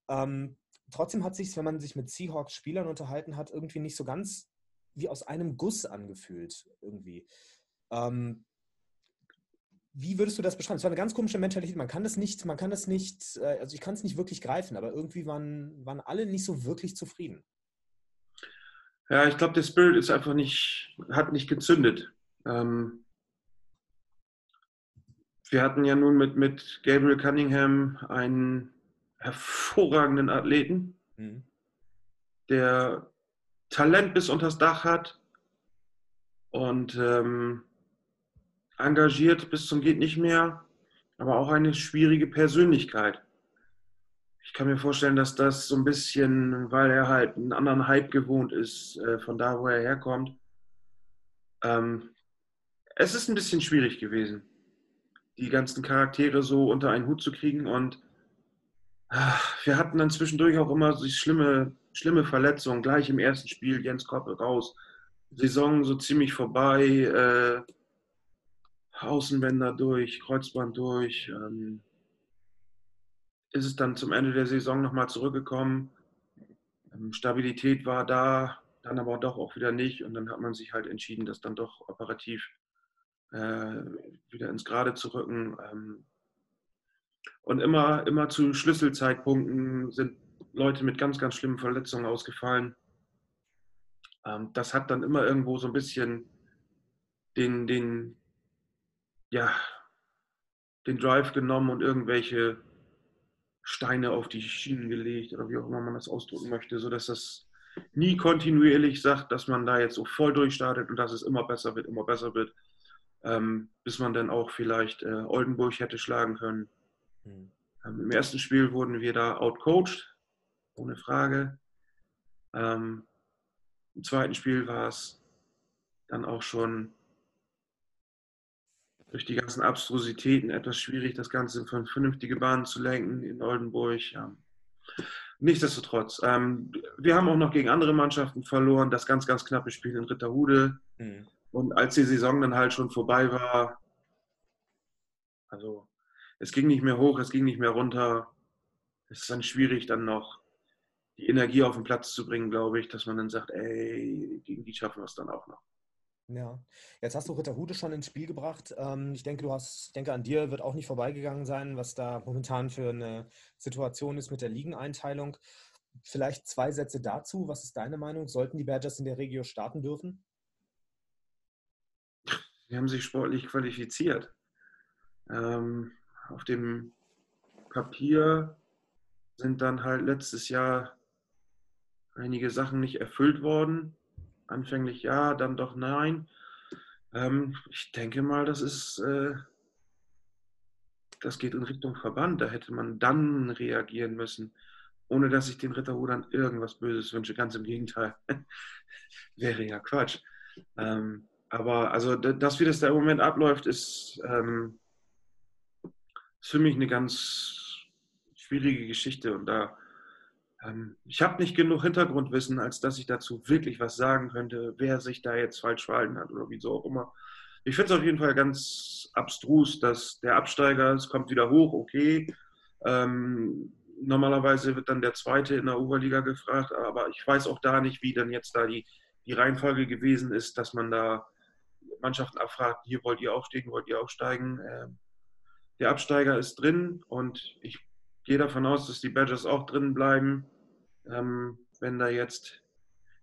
Ähm, 0.08 0.56
trotzdem 0.90 1.24
hat 1.24 1.36
sich, 1.36 1.56
wenn 1.56 1.64
man 1.64 1.80
sich 1.80 1.96
mit 1.96 2.10
Seahawks-Spielern 2.10 2.86
unterhalten 2.86 3.36
hat, 3.36 3.50
irgendwie 3.50 3.80
nicht 3.80 3.96
so 3.96 4.04
ganz 4.04 4.50
wie 4.94 5.08
aus 5.08 5.22
einem 5.22 5.56
Guss 5.56 5.86
angefühlt, 5.86 6.68
irgendwie. 6.80 7.26
Ähm, 7.90 8.44
wie 9.92 10.18
würdest 10.18 10.38
du 10.38 10.42
das 10.42 10.56
beschreiben? 10.56 10.76
Es 10.76 10.82
war 10.82 10.90
eine 10.90 10.96
ganz 10.96 11.14
komische 11.14 11.38
Mentalität. 11.38 11.76
Man 11.76 11.86
kann 11.86 12.02
das 12.02 12.16
nicht, 12.16 12.44
man 12.44 12.56
kann 12.56 12.70
das 12.70 12.86
nicht, 12.86 13.36
äh, 13.36 13.58
also 13.60 13.74
ich 13.74 13.80
kann 13.80 13.94
es 13.94 14.02
nicht 14.02 14.16
wirklich 14.16 14.40
greifen, 14.40 14.76
aber 14.76 14.92
irgendwie 14.92 15.24
waren, 15.24 15.84
waren 15.84 16.00
alle 16.00 16.26
nicht 16.26 16.44
so 16.44 16.64
wirklich 16.64 16.96
zufrieden. 16.96 17.44
Ja, 19.10 19.26
ich 19.26 19.36
glaube, 19.36 19.54
der 19.54 19.62
Spirit 19.62 19.96
ist 19.96 20.10
einfach 20.10 20.34
nicht, 20.34 20.96
hat 21.10 21.32
nicht 21.32 21.48
gezündet. 21.48 22.12
Ähm, 22.46 23.04
wir 25.50 25.62
hatten 25.62 25.84
ja 25.84 25.94
nun 25.94 26.16
mit, 26.16 26.36
mit 26.36 26.80
Gabriel 26.84 27.16
Cunningham 27.16 27.98
einen 28.08 28.72
hervorragenden 29.18 30.30
Athleten, 30.30 30.98
mhm. 31.16 31.42
der 32.48 33.10
Talent 33.70 34.14
bis 34.14 34.28
unters 34.28 34.58
Dach 34.58 34.84
hat 34.84 35.20
und 36.50 36.94
ähm, 36.96 37.62
engagiert 38.78 39.50
bis 39.50 39.66
zum 39.66 39.80
geht 39.80 39.98
nicht 39.98 40.16
mehr, 40.16 40.64
aber 41.18 41.38
auch 41.38 41.48
eine 41.48 41.74
schwierige 41.74 42.26
Persönlichkeit. 42.26 43.23
Ich 44.44 44.52
kann 44.52 44.66
mir 44.66 44.76
vorstellen, 44.76 45.16
dass 45.16 45.34
das 45.34 45.66
so 45.66 45.74
ein 45.74 45.84
bisschen, 45.84 46.70
weil 46.70 46.90
er 46.90 47.08
halt 47.08 47.36
einen 47.36 47.52
anderen 47.52 47.88
Hype 47.88 48.10
gewohnt 48.10 48.52
ist, 48.52 48.98
äh, 48.98 49.18
von 49.18 49.38
da, 49.38 49.58
wo 49.58 49.68
er 49.68 49.80
herkommt. 49.80 50.36
Ähm, 51.62 52.10
es 52.94 53.14
ist 53.14 53.28
ein 53.28 53.34
bisschen 53.34 53.62
schwierig 53.62 53.98
gewesen, 53.98 54.42
die 55.38 55.48
ganzen 55.48 55.82
Charaktere 55.82 56.42
so 56.42 56.70
unter 56.70 56.90
einen 56.90 57.06
Hut 57.06 57.22
zu 57.22 57.32
kriegen. 57.32 57.66
Und 57.66 57.98
ach, 59.08 59.66
wir 59.66 59.78
hatten 59.78 59.98
dann 59.98 60.10
zwischendurch 60.10 60.58
auch 60.58 60.70
immer 60.70 60.92
so 60.92 61.08
schlimme, 61.08 61.74
schlimme 61.92 62.24
Verletzungen. 62.24 62.82
Gleich 62.82 63.08
im 63.08 63.18
ersten 63.18 63.48
Spiel 63.48 63.82
Jens 63.82 64.04
Koppel 64.06 64.34
raus. 64.34 64.76
Saison 65.30 65.84
so 65.84 65.96
ziemlich 65.96 66.34
vorbei. 66.34 66.84
Äh, 66.86 67.72
Außenbänder 69.00 69.72
durch, 69.72 70.20
Kreuzband 70.20 70.76
durch. 70.76 71.28
Ähm, 71.28 71.80
ist 73.54 73.64
es 73.64 73.76
dann 73.76 73.96
zum 73.96 74.12
Ende 74.12 74.32
der 74.32 74.46
Saison 74.46 74.82
nochmal 74.82 75.08
zurückgekommen. 75.08 75.92
Ähm, 76.92 77.12
Stabilität 77.12 77.86
war 77.86 78.04
da, 78.04 78.58
dann 78.82 78.98
aber 78.98 79.16
doch 79.16 79.38
auch 79.38 79.54
wieder 79.54 79.70
nicht. 79.70 80.02
Und 80.02 80.14
dann 80.14 80.28
hat 80.28 80.40
man 80.40 80.54
sich 80.54 80.72
halt 80.72 80.86
entschieden, 80.86 81.24
das 81.24 81.40
dann 81.40 81.54
doch 81.54 81.88
operativ 81.88 82.44
äh, 83.30 83.76
wieder 84.30 84.50
ins 84.50 84.64
Gerade 84.64 84.94
zu 84.94 85.08
rücken. 85.14 85.56
Ähm, 85.70 86.04
und 87.42 87.60
immer, 87.60 88.04
immer 88.08 88.28
zu 88.28 88.52
Schlüsselzeitpunkten 88.52 89.92
sind 89.92 90.16
Leute 90.52 90.84
mit 90.84 90.98
ganz, 90.98 91.18
ganz 91.18 91.36
schlimmen 91.36 91.58
Verletzungen 91.58 92.06
ausgefallen. 92.06 92.74
Ähm, 94.26 94.52
das 94.52 94.74
hat 94.74 94.90
dann 94.90 95.04
immer 95.04 95.24
irgendwo 95.24 95.58
so 95.58 95.68
ein 95.68 95.72
bisschen 95.72 96.28
den, 97.36 97.68
den, 97.68 98.16
ja, 99.30 99.54
den 100.88 100.98
Drive 100.98 101.32
genommen 101.32 101.70
und 101.70 101.82
irgendwelche 101.82 102.60
Steine 103.64 104.10
auf 104.10 104.28
die 104.28 104.42
Schienen 104.42 104.88
gelegt 104.88 105.32
oder 105.32 105.48
wie 105.48 105.56
auch 105.56 105.66
immer 105.66 105.80
man 105.80 105.94
das 105.94 106.08
ausdrücken 106.08 106.50
möchte, 106.50 106.78
sodass 106.78 107.06
das 107.06 107.48
nie 107.94 108.16
kontinuierlich 108.16 109.02
sagt, 109.02 109.32
dass 109.32 109.48
man 109.48 109.66
da 109.66 109.80
jetzt 109.80 109.94
so 109.94 110.04
voll 110.04 110.32
durchstartet 110.32 110.90
und 110.90 110.96
dass 110.96 111.12
es 111.12 111.22
immer 111.22 111.44
besser 111.44 111.74
wird, 111.74 111.86
immer 111.86 112.04
besser 112.04 112.34
wird, 112.34 112.54
ähm, 113.24 113.70
bis 113.82 113.98
man 113.98 114.12
dann 114.12 114.30
auch 114.30 114.50
vielleicht 114.50 115.02
äh, 115.02 115.24
Oldenburg 115.26 115.80
hätte 115.80 115.98
schlagen 115.98 116.36
können. 116.36 116.68
Mhm. 117.24 117.50
Ähm, 117.84 118.00
Im 118.00 118.10
ersten 118.10 118.38
Spiel 118.38 118.72
wurden 118.72 119.00
wir 119.00 119.14
da 119.14 119.38
outcoached, 119.38 120.14
ohne 120.74 120.94
Frage. 120.94 121.58
Ähm, 122.52 123.04
Im 123.94 124.04
zweiten 124.04 124.34
Spiel 124.34 124.66
war 124.66 124.88
es 124.88 125.22
dann 126.08 126.24
auch 126.24 126.42
schon 126.42 126.92
durch 129.14 129.24
die 129.24 129.36
ganzen 129.36 129.62
Abstrusitäten 129.62 130.50
etwas 130.50 130.76
schwierig, 130.76 131.14
das 131.14 131.30
Ganze 131.30 131.64
von 131.66 131.86
vernünftige 131.86 132.34
Bahnen 132.34 132.64
zu 132.64 132.82
lenken 132.82 133.22
in 133.22 133.40
Oldenburg. 133.42 134.00
Ja. 134.10 134.34
Nichtsdestotrotz, 135.38 136.20
ähm, 136.24 136.72
wir 136.98 137.14
haben 137.14 137.28
auch 137.28 137.36
noch 137.36 137.52
gegen 137.52 137.68
andere 137.68 137.92
Mannschaften 137.92 138.42
verloren, 138.42 138.90
das 138.90 139.06
ganz, 139.06 139.24
ganz 139.24 139.44
knappe 139.44 139.70
Spiel 139.70 139.94
in 139.94 140.02
Ritterhude. 140.02 140.80
Mhm. 140.98 141.28
Und 141.52 141.74
als 141.74 141.94
die 141.94 142.02
Saison 142.02 142.40
dann 142.40 142.56
halt 142.56 142.72
schon 142.72 142.90
vorbei 142.90 143.30
war, 143.30 143.80
also 145.46 145.86
es 146.40 146.50
ging 146.50 146.66
nicht 146.66 146.82
mehr 146.82 146.98
hoch, 146.98 147.20
es 147.20 147.30
ging 147.30 147.44
nicht 147.44 147.60
mehr 147.60 147.70
runter. 147.70 148.34
Es 149.10 149.20
ist 149.20 149.30
dann 149.30 149.44
schwierig, 149.44 149.86
dann 149.86 150.04
noch 150.04 150.40
die 151.18 151.28
Energie 151.28 151.62
auf 151.62 151.76
den 151.76 151.84
Platz 151.84 152.12
zu 152.14 152.26
bringen, 152.26 152.50
glaube 152.50 152.80
ich, 152.80 152.88
dass 152.88 153.06
man 153.06 153.18
dann 153.18 153.30
sagt, 153.30 153.52
ey, 153.52 154.42
gegen 154.44 154.64
die 154.64 154.74
schaffen 154.74 155.02
wir 155.02 155.04
es 155.04 155.14
dann 155.14 155.28
auch 155.28 155.46
noch. 155.46 155.62
Ja, 156.28 156.58
jetzt 157.02 157.14
hast 157.14 157.28
du 157.28 157.34
Ritterhude 157.34 157.74
schon 157.74 157.92
ins 157.92 158.06
Spiel 158.06 158.26
gebracht. 158.26 158.74
Ähm, 158.78 159.12
ich 159.12 159.22
denke, 159.22 159.42
du 159.42 159.52
hast, 159.52 159.88
ich 159.88 159.92
denke, 159.92 160.12
an 160.12 160.22
dir 160.22 160.50
wird 160.50 160.62
auch 160.62 160.72
nicht 160.72 160.86
vorbeigegangen 160.86 161.44
sein, 161.44 161.76
was 161.76 161.94
da 161.94 162.22
momentan 162.24 162.70
für 162.70 162.90
eine 162.90 163.28
Situation 163.58 164.16
ist 164.16 164.30
mit 164.30 164.40
der 164.40 164.48
Ligeneinteilung. 164.48 165.36
Vielleicht 166.02 166.48
zwei 166.48 166.72
Sätze 166.72 167.00
dazu. 167.00 167.46
Was 167.46 167.64
ist 167.64 167.76
deine 167.76 167.98
Meinung? 167.98 168.26
Sollten 168.26 168.56
die 168.56 168.64
Badgers 168.64 168.98
in 168.98 169.04
der 169.04 169.18
Regio 169.18 169.44
starten 169.44 169.82
dürfen? 169.82 170.24
Sie 172.68 172.76
haben 172.76 172.88
sich 172.88 173.04
sportlich 173.04 173.46
qualifiziert. 173.46 174.34
Ähm, 175.30 175.92
auf 176.30 176.44
dem 176.44 176.94
Papier 177.68 178.56
sind 179.36 179.60
dann 179.60 179.84
halt 179.84 180.02
letztes 180.02 180.48
Jahr 180.48 180.96
einige 182.14 182.48
Sachen 182.48 182.80
nicht 182.80 182.96
erfüllt 182.96 183.42
worden 183.42 183.94
anfänglich 184.46 185.02
ja, 185.02 185.34
dann 185.34 185.56
doch 185.56 185.76
nein. 185.76 186.28
Ähm, 187.12 187.56
ich 187.70 187.92
denke 187.92 188.22
mal, 188.22 188.44
das 188.44 188.60
ist, 188.60 188.98
äh, 188.98 189.34
das 191.20 191.38
geht 191.38 191.54
in 191.54 191.62
Richtung 191.62 191.96
Verband. 191.96 192.40
Da 192.40 192.46
hätte 192.46 192.72
man 192.72 192.98
dann 192.98 193.50
reagieren 193.50 194.14
müssen, 194.14 194.52
ohne 195.08 195.28
dass 195.28 195.48
ich 195.48 195.58
den 195.58 195.72
Ritterrudern 195.72 196.26
irgendwas 196.30 196.74
Böses 196.74 197.12
wünsche. 197.12 197.34
Ganz 197.34 197.54
im 197.54 197.64
Gegenteil. 197.64 198.14
Wäre 199.36 199.64
ja 199.64 199.78
Quatsch. 199.78 200.18
Ähm, 200.76 201.28
aber 201.48 201.92
also, 201.92 202.16
das, 202.16 202.58
wie 202.58 202.64
das 202.64 202.80
da 202.80 202.88
im 202.88 202.94
Moment 202.94 203.20
abläuft, 203.20 203.66
ist, 203.66 204.20
ähm, 204.24 204.78
ist 206.40 206.50
für 206.50 206.58
mich 206.58 206.74
eine 206.74 206.88
ganz 206.88 207.86
schwierige 208.34 208.88
Geschichte. 208.88 209.36
Und 209.36 209.46
da 209.46 209.76
ich 211.04 211.22
habe 211.22 211.42
nicht 211.42 211.56
genug 211.56 211.82
Hintergrundwissen, 211.82 212.58
als 212.58 212.80
dass 212.80 212.98
ich 212.98 213.06
dazu 213.06 213.42
wirklich 213.46 213.80
was 213.80 213.96
sagen 213.96 214.30
könnte, 214.30 214.74
wer 214.78 215.00
sich 215.00 215.22
da 215.22 215.36
jetzt 215.36 215.60
falsch 215.60 215.84
verhalten 215.84 216.18
hat 216.18 216.30
oder 216.30 216.48
wieso 216.48 216.72
auch 216.72 216.84
immer. 216.84 217.12
Ich 217.64 217.76
finde 217.76 217.92
es 217.92 217.98
auf 217.98 218.04
jeden 218.04 218.18
Fall 218.18 218.34
ganz 218.34 219.08
abstrus, 219.14 219.80
dass 219.80 220.20
der 220.20 220.36
Absteiger, 220.36 220.92
es 220.92 221.08
kommt 221.08 221.30
wieder 221.30 221.50
hoch, 221.50 221.72
okay. 221.72 222.34
Ähm, 222.84 223.72
normalerweise 224.02 224.76
wird 224.76 224.88
dann 224.88 225.00
der 225.00 225.14
Zweite 225.14 225.54
in 225.56 225.66
der 225.66 225.78
Oberliga 225.78 226.20
gefragt, 226.20 226.72
aber 226.72 227.08
ich 227.08 227.26
weiß 227.26 227.46
auch 227.46 227.60
da 227.60 227.80
nicht, 227.80 228.02
wie 228.02 228.12
dann 228.12 228.30
jetzt 228.30 228.54
da 228.54 228.66
die, 228.66 228.86
die 229.26 229.32
Reihenfolge 229.32 229.86
gewesen 229.86 230.32
ist, 230.32 230.58
dass 230.58 230.74
man 230.74 230.90
da 230.90 231.26
Mannschaften 232.00 232.38
abfragt, 232.38 232.84
hier 232.84 233.02
wollt 233.02 233.20
ihr 233.20 233.34
aufsteigen, 233.34 233.70
wollt 233.70 233.88
ihr 233.88 234.00
aufsteigen. 234.00 234.60
Ähm, 234.68 234.98
der 235.80 235.90
Absteiger 235.90 236.38
ist 236.38 236.56
drin 236.56 237.02
und 237.08 237.56
ich 237.62 237.78
gehe 238.24 238.38
davon 238.38 238.66
aus, 238.66 238.86
dass 238.86 239.00
die 239.00 239.08
Badgers 239.08 239.46
auch 239.46 239.66
drin 239.66 239.94
bleiben 239.94 240.46
ähm, 241.10 241.58
wenn 241.80 241.98
da 241.98 242.08
jetzt 242.08 242.62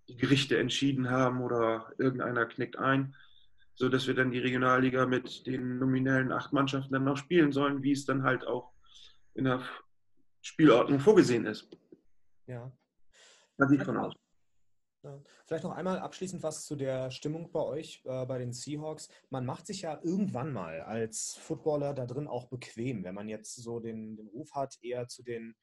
die 0.08 0.18
Gerichte 0.18 0.58
entschieden 0.58 1.10
haben 1.10 1.42
oder 1.42 1.94
irgendeiner 1.98 2.46
knickt 2.46 2.78
ein, 2.78 3.16
sodass 3.76 4.08
wir 4.08 4.14
dann 4.14 4.32
die 4.32 4.40
Regionalliga 4.40 5.06
mit 5.06 5.48
den 5.48 5.80
nominellen 5.80 6.32
acht 6.32 6.54
Mannschaften 6.54 6.94
dann 6.94 7.04
noch 7.04 7.18
spielen 7.18 7.52
sollen, 7.52 7.84
wie 7.84 7.94
es 7.94 8.06
dann 8.06 8.24
halt 8.24 8.46
auch 8.46 8.74
in 9.34 9.46
der 9.46 9.64
Spielordnung 10.42 11.00
vorgesehen 11.00 11.46
ist. 11.46 11.70
Ja. 12.48 12.72
Da 13.58 13.70
ich 13.70 13.84
von 13.84 13.98
aus. 13.98 14.14
Vielleicht 15.46 15.64
noch 15.64 15.76
einmal 15.76 15.98
abschließend 15.98 16.44
was 16.44 16.66
zu 16.66 16.76
der 16.76 17.10
Stimmung 17.10 17.52
bei 17.52 17.62
euch, 17.62 18.04
äh, 18.06 18.26
bei 18.26 18.38
den 18.38 18.54
Seahawks. 18.54 19.10
Man 19.30 19.48
macht 19.48 19.66
sich 19.66 19.82
ja 19.82 20.00
irgendwann 20.04 20.54
mal 20.54 20.82
als 20.82 21.38
Footballer 21.42 21.96
da 21.96 22.06
drin 22.06 22.28
auch 22.28 22.50
bequem, 22.50 23.04
wenn 23.04 23.16
man 23.16 23.28
jetzt 23.28 23.56
so 23.56 23.80
den, 23.80 24.16
den 24.16 24.28
Ruf 24.28 24.54
hat, 24.54 24.78
eher 24.84 25.08
zu 25.08 25.24
den 25.24 25.56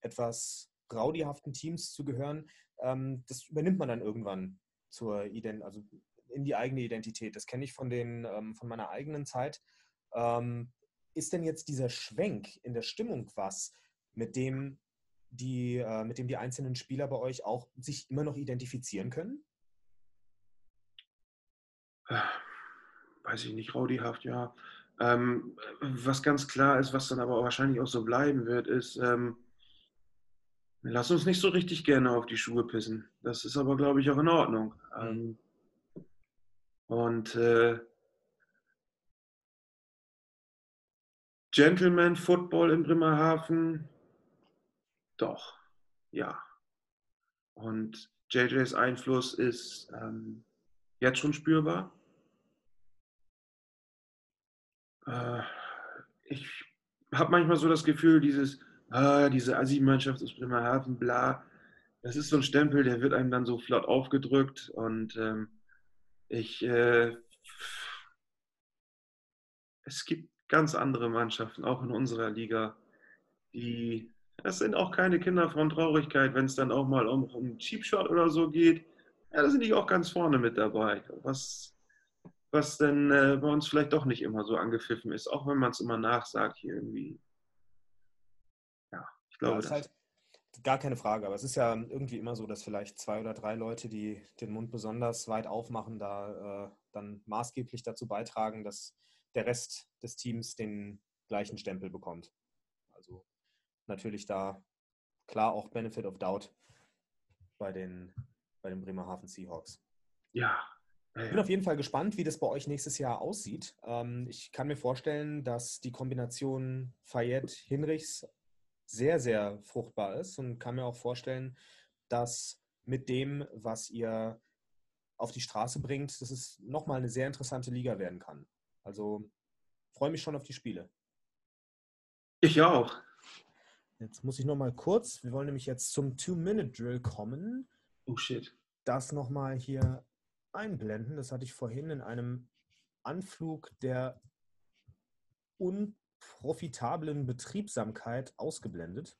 etwas 0.00 0.71
raudihaften 0.94 1.52
Teams 1.52 1.92
zu 1.92 2.04
gehören, 2.04 2.48
ähm, 2.80 3.24
das 3.28 3.48
übernimmt 3.48 3.78
man 3.78 3.88
dann 3.88 4.00
irgendwann 4.00 4.58
zur 4.90 5.24
Ident 5.26 5.62
also 5.62 5.82
in 6.28 6.44
die 6.44 6.54
eigene 6.54 6.80
Identität. 6.80 7.36
Das 7.36 7.46
kenne 7.46 7.64
ich 7.64 7.72
von, 7.72 7.90
den, 7.90 8.24
ähm, 8.24 8.54
von 8.54 8.68
meiner 8.68 8.90
eigenen 8.90 9.26
Zeit. 9.26 9.62
Ähm, 10.14 10.72
ist 11.14 11.32
denn 11.32 11.42
jetzt 11.42 11.68
dieser 11.68 11.88
Schwenk 11.88 12.48
in 12.62 12.74
der 12.74 12.82
Stimmung 12.82 13.30
was, 13.34 13.74
mit 14.14 14.36
dem 14.36 14.78
die, 15.30 15.78
äh, 15.78 16.04
mit 16.04 16.18
dem 16.18 16.28
die 16.28 16.36
einzelnen 16.36 16.74
Spieler 16.74 17.08
bei 17.08 17.16
euch 17.16 17.44
auch 17.44 17.68
sich 17.76 18.10
immer 18.10 18.24
noch 18.24 18.36
identifizieren 18.36 19.10
können? 19.10 19.44
Weiß 23.22 23.44
ich 23.44 23.54
nicht, 23.54 23.74
raudihaft, 23.74 24.24
ja. 24.24 24.54
Ähm, 25.00 25.56
was 25.80 26.22
ganz 26.22 26.48
klar 26.48 26.78
ist, 26.78 26.92
was 26.92 27.08
dann 27.08 27.20
aber 27.20 27.42
wahrscheinlich 27.42 27.80
auch 27.80 27.86
so 27.86 28.04
bleiben 28.04 28.46
wird, 28.46 28.66
ist, 28.66 28.96
ähm, 28.96 29.36
Lass 30.82 31.12
uns 31.12 31.26
nicht 31.26 31.40
so 31.40 31.48
richtig 31.48 31.84
gerne 31.84 32.10
auf 32.10 32.26
die 32.26 32.36
Schuhe 32.36 32.66
pissen. 32.66 33.08
Das 33.22 33.44
ist 33.44 33.56
aber, 33.56 33.76
glaube 33.76 34.00
ich, 34.00 34.10
auch 34.10 34.18
in 34.18 34.28
Ordnung. 34.28 34.74
Mhm. 35.00 35.02
Ähm, 35.02 35.38
und 36.88 37.34
äh, 37.36 37.80
Gentleman 41.52 42.16
Football 42.16 42.72
in 42.72 42.82
Bremerhaven, 42.82 43.88
doch, 45.18 45.58
ja. 46.10 46.42
Und 47.54 48.10
JJs 48.30 48.74
Einfluss 48.74 49.34
ist 49.34 49.92
ähm, 49.94 50.44
jetzt 51.00 51.18
schon 51.18 51.32
spürbar. 51.32 51.92
Äh, 55.06 55.42
ich 56.24 56.48
habe 57.14 57.30
manchmal 57.30 57.56
so 57.56 57.68
das 57.68 57.84
Gefühl, 57.84 58.20
dieses 58.20 58.58
ah, 58.92 59.28
diese 59.28 59.58
Assi-Mannschaft 59.58 60.22
aus 60.22 60.34
Bremerhaven, 60.34 60.98
bla. 60.98 61.44
Das 62.02 62.16
ist 62.16 62.28
so 62.30 62.36
ein 62.36 62.42
Stempel, 62.42 62.84
der 62.84 63.00
wird 63.00 63.14
einem 63.14 63.30
dann 63.30 63.46
so 63.46 63.58
flott 63.58 63.84
aufgedrückt 63.86 64.70
und 64.74 65.16
ähm, 65.16 65.48
ich, 66.28 66.62
äh, 66.64 67.16
es 69.84 70.04
gibt 70.04 70.30
ganz 70.48 70.74
andere 70.74 71.08
Mannschaften, 71.08 71.64
auch 71.64 71.82
in 71.82 71.90
unserer 71.90 72.30
Liga, 72.30 72.76
die 73.54 74.10
Das 74.42 74.58
sind 74.58 74.74
auch 74.74 74.90
keine 74.90 75.20
Kinder 75.20 75.50
von 75.50 75.70
Traurigkeit, 75.70 76.34
wenn 76.34 76.46
es 76.46 76.56
dann 76.56 76.72
auch 76.72 76.86
mal 76.88 77.06
um, 77.06 77.24
um 77.24 77.58
Cheap 77.58 77.84
Shot 77.84 78.08
oder 78.10 78.30
so 78.30 78.50
geht. 78.50 78.84
Ja, 79.32 79.42
da 79.42 79.50
sind 79.50 79.62
die 79.62 79.72
auch 79.74 79.86
ganz 79.86 80.10
vorne 80.10 80.38
mit 80.38 80.58
dabei. 80.58 81.02
Was, 81.22 81.76
was 82.50 82.78
denn 82.78 83.10
äh, 83.10 83.38
bei 83.40 83.48
uns 83.48 83.68
vielleicht 83.68 83.92
doch 83.92 84.04
nicht 84.04 84.22
immer 84.22 84.44
so 84.44 84.56
angepfiffen 84.56 85.12
ist, 85.12 85.28
auch 85.28 85.46
wenn 85.46 85.58
man 85.58 85.70
es 85.70 85.80
immer 85.80 85.96
nachsagt 85.98 86.58
hier 86.58 86.74
irgendwie. 86.74 87.18
Glaube. 89.42 89.56
Das 89.56 89.64
ist 89.66 89.70
halt 89.70 89.90
gar 90.62 90.78
keine 90.78 90.96
Frage, 90.96 91.26
aber 91.26 91.34
es 91.34 91.44
ist 91.44 91.54
ja 91.54 91.74
irgendwie 91.74 92.18
immer 92.18 92.36
so, 92.36 92.46
dass 92.46 92.62
vielleicht 92.62 92.98
zwei 92.98 93.20
oder 93.20 93.34
drei 93.34 93.54
Leute, 93.54 93.88
die 93.88 94.22
den 94.40 94.52
Mund 94.52 94.70
besonders 94.70 95.28
weit 95.28 95.46
aufmachen, 95.46 95.98
da 95.98 96.66
äh, 96.66 96.70
dann 96.92 97.22
maßgeblich 97.26 97.82
dazu 97.82 98.06
beitragen, 98.06 98.64
dass 98.64 98.94
der 99.34 99.46
Rest 99.46 99.88
des 100.02 100.16
Teams 100.16 100.54
den 100.56 101.00
gleichen 101.28 101.58
Stempel 101.58 101.90
bekommt. 101.90 102.32
Also 102.92 103.24
natürlich 103.86 104.26
da 104.26 104.62
klar 105.26 105.52
auch 105.52 105.68
Benefit 105.68 106.06
of 106.06 106.18
Doubt 106.18 106.54
bei 107.58 107.72
den, 107.72 108.14
bei 108.60 108.70
den 108.70 108.80
Bremerhaven 108.80 109.26
Seahawks. 109.26 109.82
Ja. 110.32 110.60
Ich 111.14 111.28
bin 111.28 111.38
auf 111.38 111.50
jeden 111.50 111.62
Fall 111.62 111.76
gespannt, 111.76 112.16
wie 112.16 112.24
das 112.24 112.38
bei 112.38 112.46
euch 112.46 112.66
nächstes 112.66 112.96
Jahr 112.96 113.20
aussieht. 113.20 113.76
Ähm, 113.82 114.26
ich 114.30 114.50
kann 114.50 114.66
mir 114.66 114.76
vorstellen, 114.76 115.44
dass 115.44 115.80
die 115.80 115.92
Kombination 115.92 116.94
Fayette-Hinrichs 117.02 118.26
sehr, 118.92 119.18
sehr 119.18 119.58
fruchtbar 119.62 120.16
ist 120.16 120.38
und 120.38 120.58
kann 120.58 120.74
mir 120.74 120.84
auch 120.84 120.96
vorstellen, 120.96 121.56
dass 122.08 122.62
mit 122.84 123.08
dem, 123.08 123.46
was 123.54 123.88
ihr 123.90 124.40
auf 125.16 125.32
die 125.32 125.40
Straße 125.40 125.80
bringt, 125.80 126.20
dass 126.20 126.30
es 126.30 126.58
nochmal 126.60 126.98
eine 126.98 127.08
sehr 127.08 127.26
interessante 127.26 127.70
Liga 127.70 127.98
werden 127.98 128.18
kann. 128.18 128.46
Also 128.84 129.30
freue 129.92 130.10
mich 130.10 130.22
schon 130.22 130.36
auf 130.36 130.44
die 130.44 130.52
Spiele. 130.52 130.90
Ich 132.40 132.60
auch. 132.60 133.00
Jetzt 133.98 134.24
muss 134.24 134.38
ich 134.38 134.44
noch 134.44 134.56
mal 134.56 134.74
kurz, 134.74 135.22
wir 135.22 135.32
wollen 135.32 135.46
nämlich 135.46 135.66
jetzt 135.66 135.92
zum 135.92 136.16
Two-Minute-Drill 136.16 137.00
kommen. 137.00 137.68
Oh 138.04 138.16
shit. 138.16 138.54
Das 138.84 139.12
noch 139.12 139.30
mal 139.30 139.56
hier 139.56 140.04
einblenden. 140.52 141.16
Das 141.16 141.32
hatte 141.32 141.44
ich 141.44 141.54
vorhin 141.54 141.88
in 141.88 142.00
einem 142.02 142.48
Anflug 143.04 143.70
der 143.80 144.20
unprofitablen 146.42 147.26
Betriebsamkeit 147.26 148.34
ausgeblendet. 148.36 149.16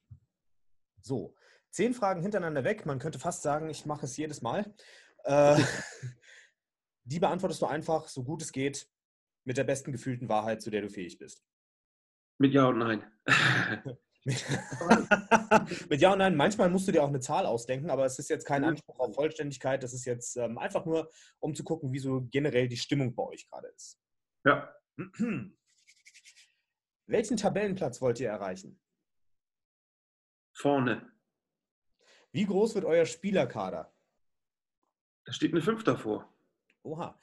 So, 1.02 1.35
zehn 1.71 1.94
Fragen 1.94 2.23
hintereinander 2.23 2.64
weg. 2.64 2.85
Man 2.87 2.99
könnte 2.99 3.18
fast 3.18 3.42
sagen, 3.42 3.71
ich 3.71 3.87
mache 3.87 4.06
es 4.06 4.16
jedes 4.16 4.42
Mal. 4.42 4.75
Äh, 5.25 5.56
die 7.04 7.21
beantwortest 7.21 7.62
du 7.62 7.66
einfach, 7.66 8.09
so 8.09 8.25
gut 8.25 8.42
es 8.42 8.52
geht, 8.52 8.88
mit 9.44 9.56
der 9.56 9.64
besten 9.64 9.92
gefühlten 9.92 10.28
Wahrheit, 10.28 10.62
zu 10.62 10.71
der 10.71 10.82
du 10.82 10.88
fähig 10.88 11.18
bist. 11.18 11.44
Mit 12.38 12.52
Ja 12.52 12.66
und 12.66 12.78
Nein. 12.78 13.04
Mit 14.25 16.00
Ja 16.00 16.12
und 16.12 16.18
Nein. 16.18 16.37
Manchmal 16.37 16.71
musst 16.71 16.87
du 16.88 16.92
dir 16.92 17.02
auch 17.02 17.09
eine 17.09 17.21
Zahl 17.21 17.47
ausdenken, 17.47 17.90
aber 17.90 18.04
es 18.04 18.18
ist 18.18 18.30
jetzt 18.30 18.47
kein 18.47 18.64
Anspruch 18.64 18.99
auf 18.99 19.14
Vollständigkeit. 19.14 19.82
Das 19.82 19.92
ist 19.92 20.04
jetzt 20.04 20.37
ähm, 20.37 20.59
einfach 20.59 20.85
nur, 20.85 21.11
um 21.40 21.54
zu 21.54 21.64
gucken, 21.64 21.92
wie 21.92 21.99
so 21.99 22.23
generell 22.30 22.68
die 22.68 22.76
Stimmung 22.76 23.14
bei 23.14 23.25
euch 23.25 23.49
gerade 23.49 23.68
ist. 23.68 24.00
Ja. 24.44 24.75
Welchen 27.06 27.37
Tabellenplatz 27.37 28.00
wollt 28.00 28.21
ihr 28.21 28.28
erreichen? 28.28 28.80
Vorne. 30.52 31.12
Wie 32.30 32.47
groß 32.47 32.75
wird 32.75 32.85
euer 32.85 33.06
Spielerkader? 33.06 33.94
Da 35.25 35.32
steht 35.32 35.52
eine 35.52 35.62
5 35.62 35.85
davor. 35.85 36.32
Oha. 36.82 37.18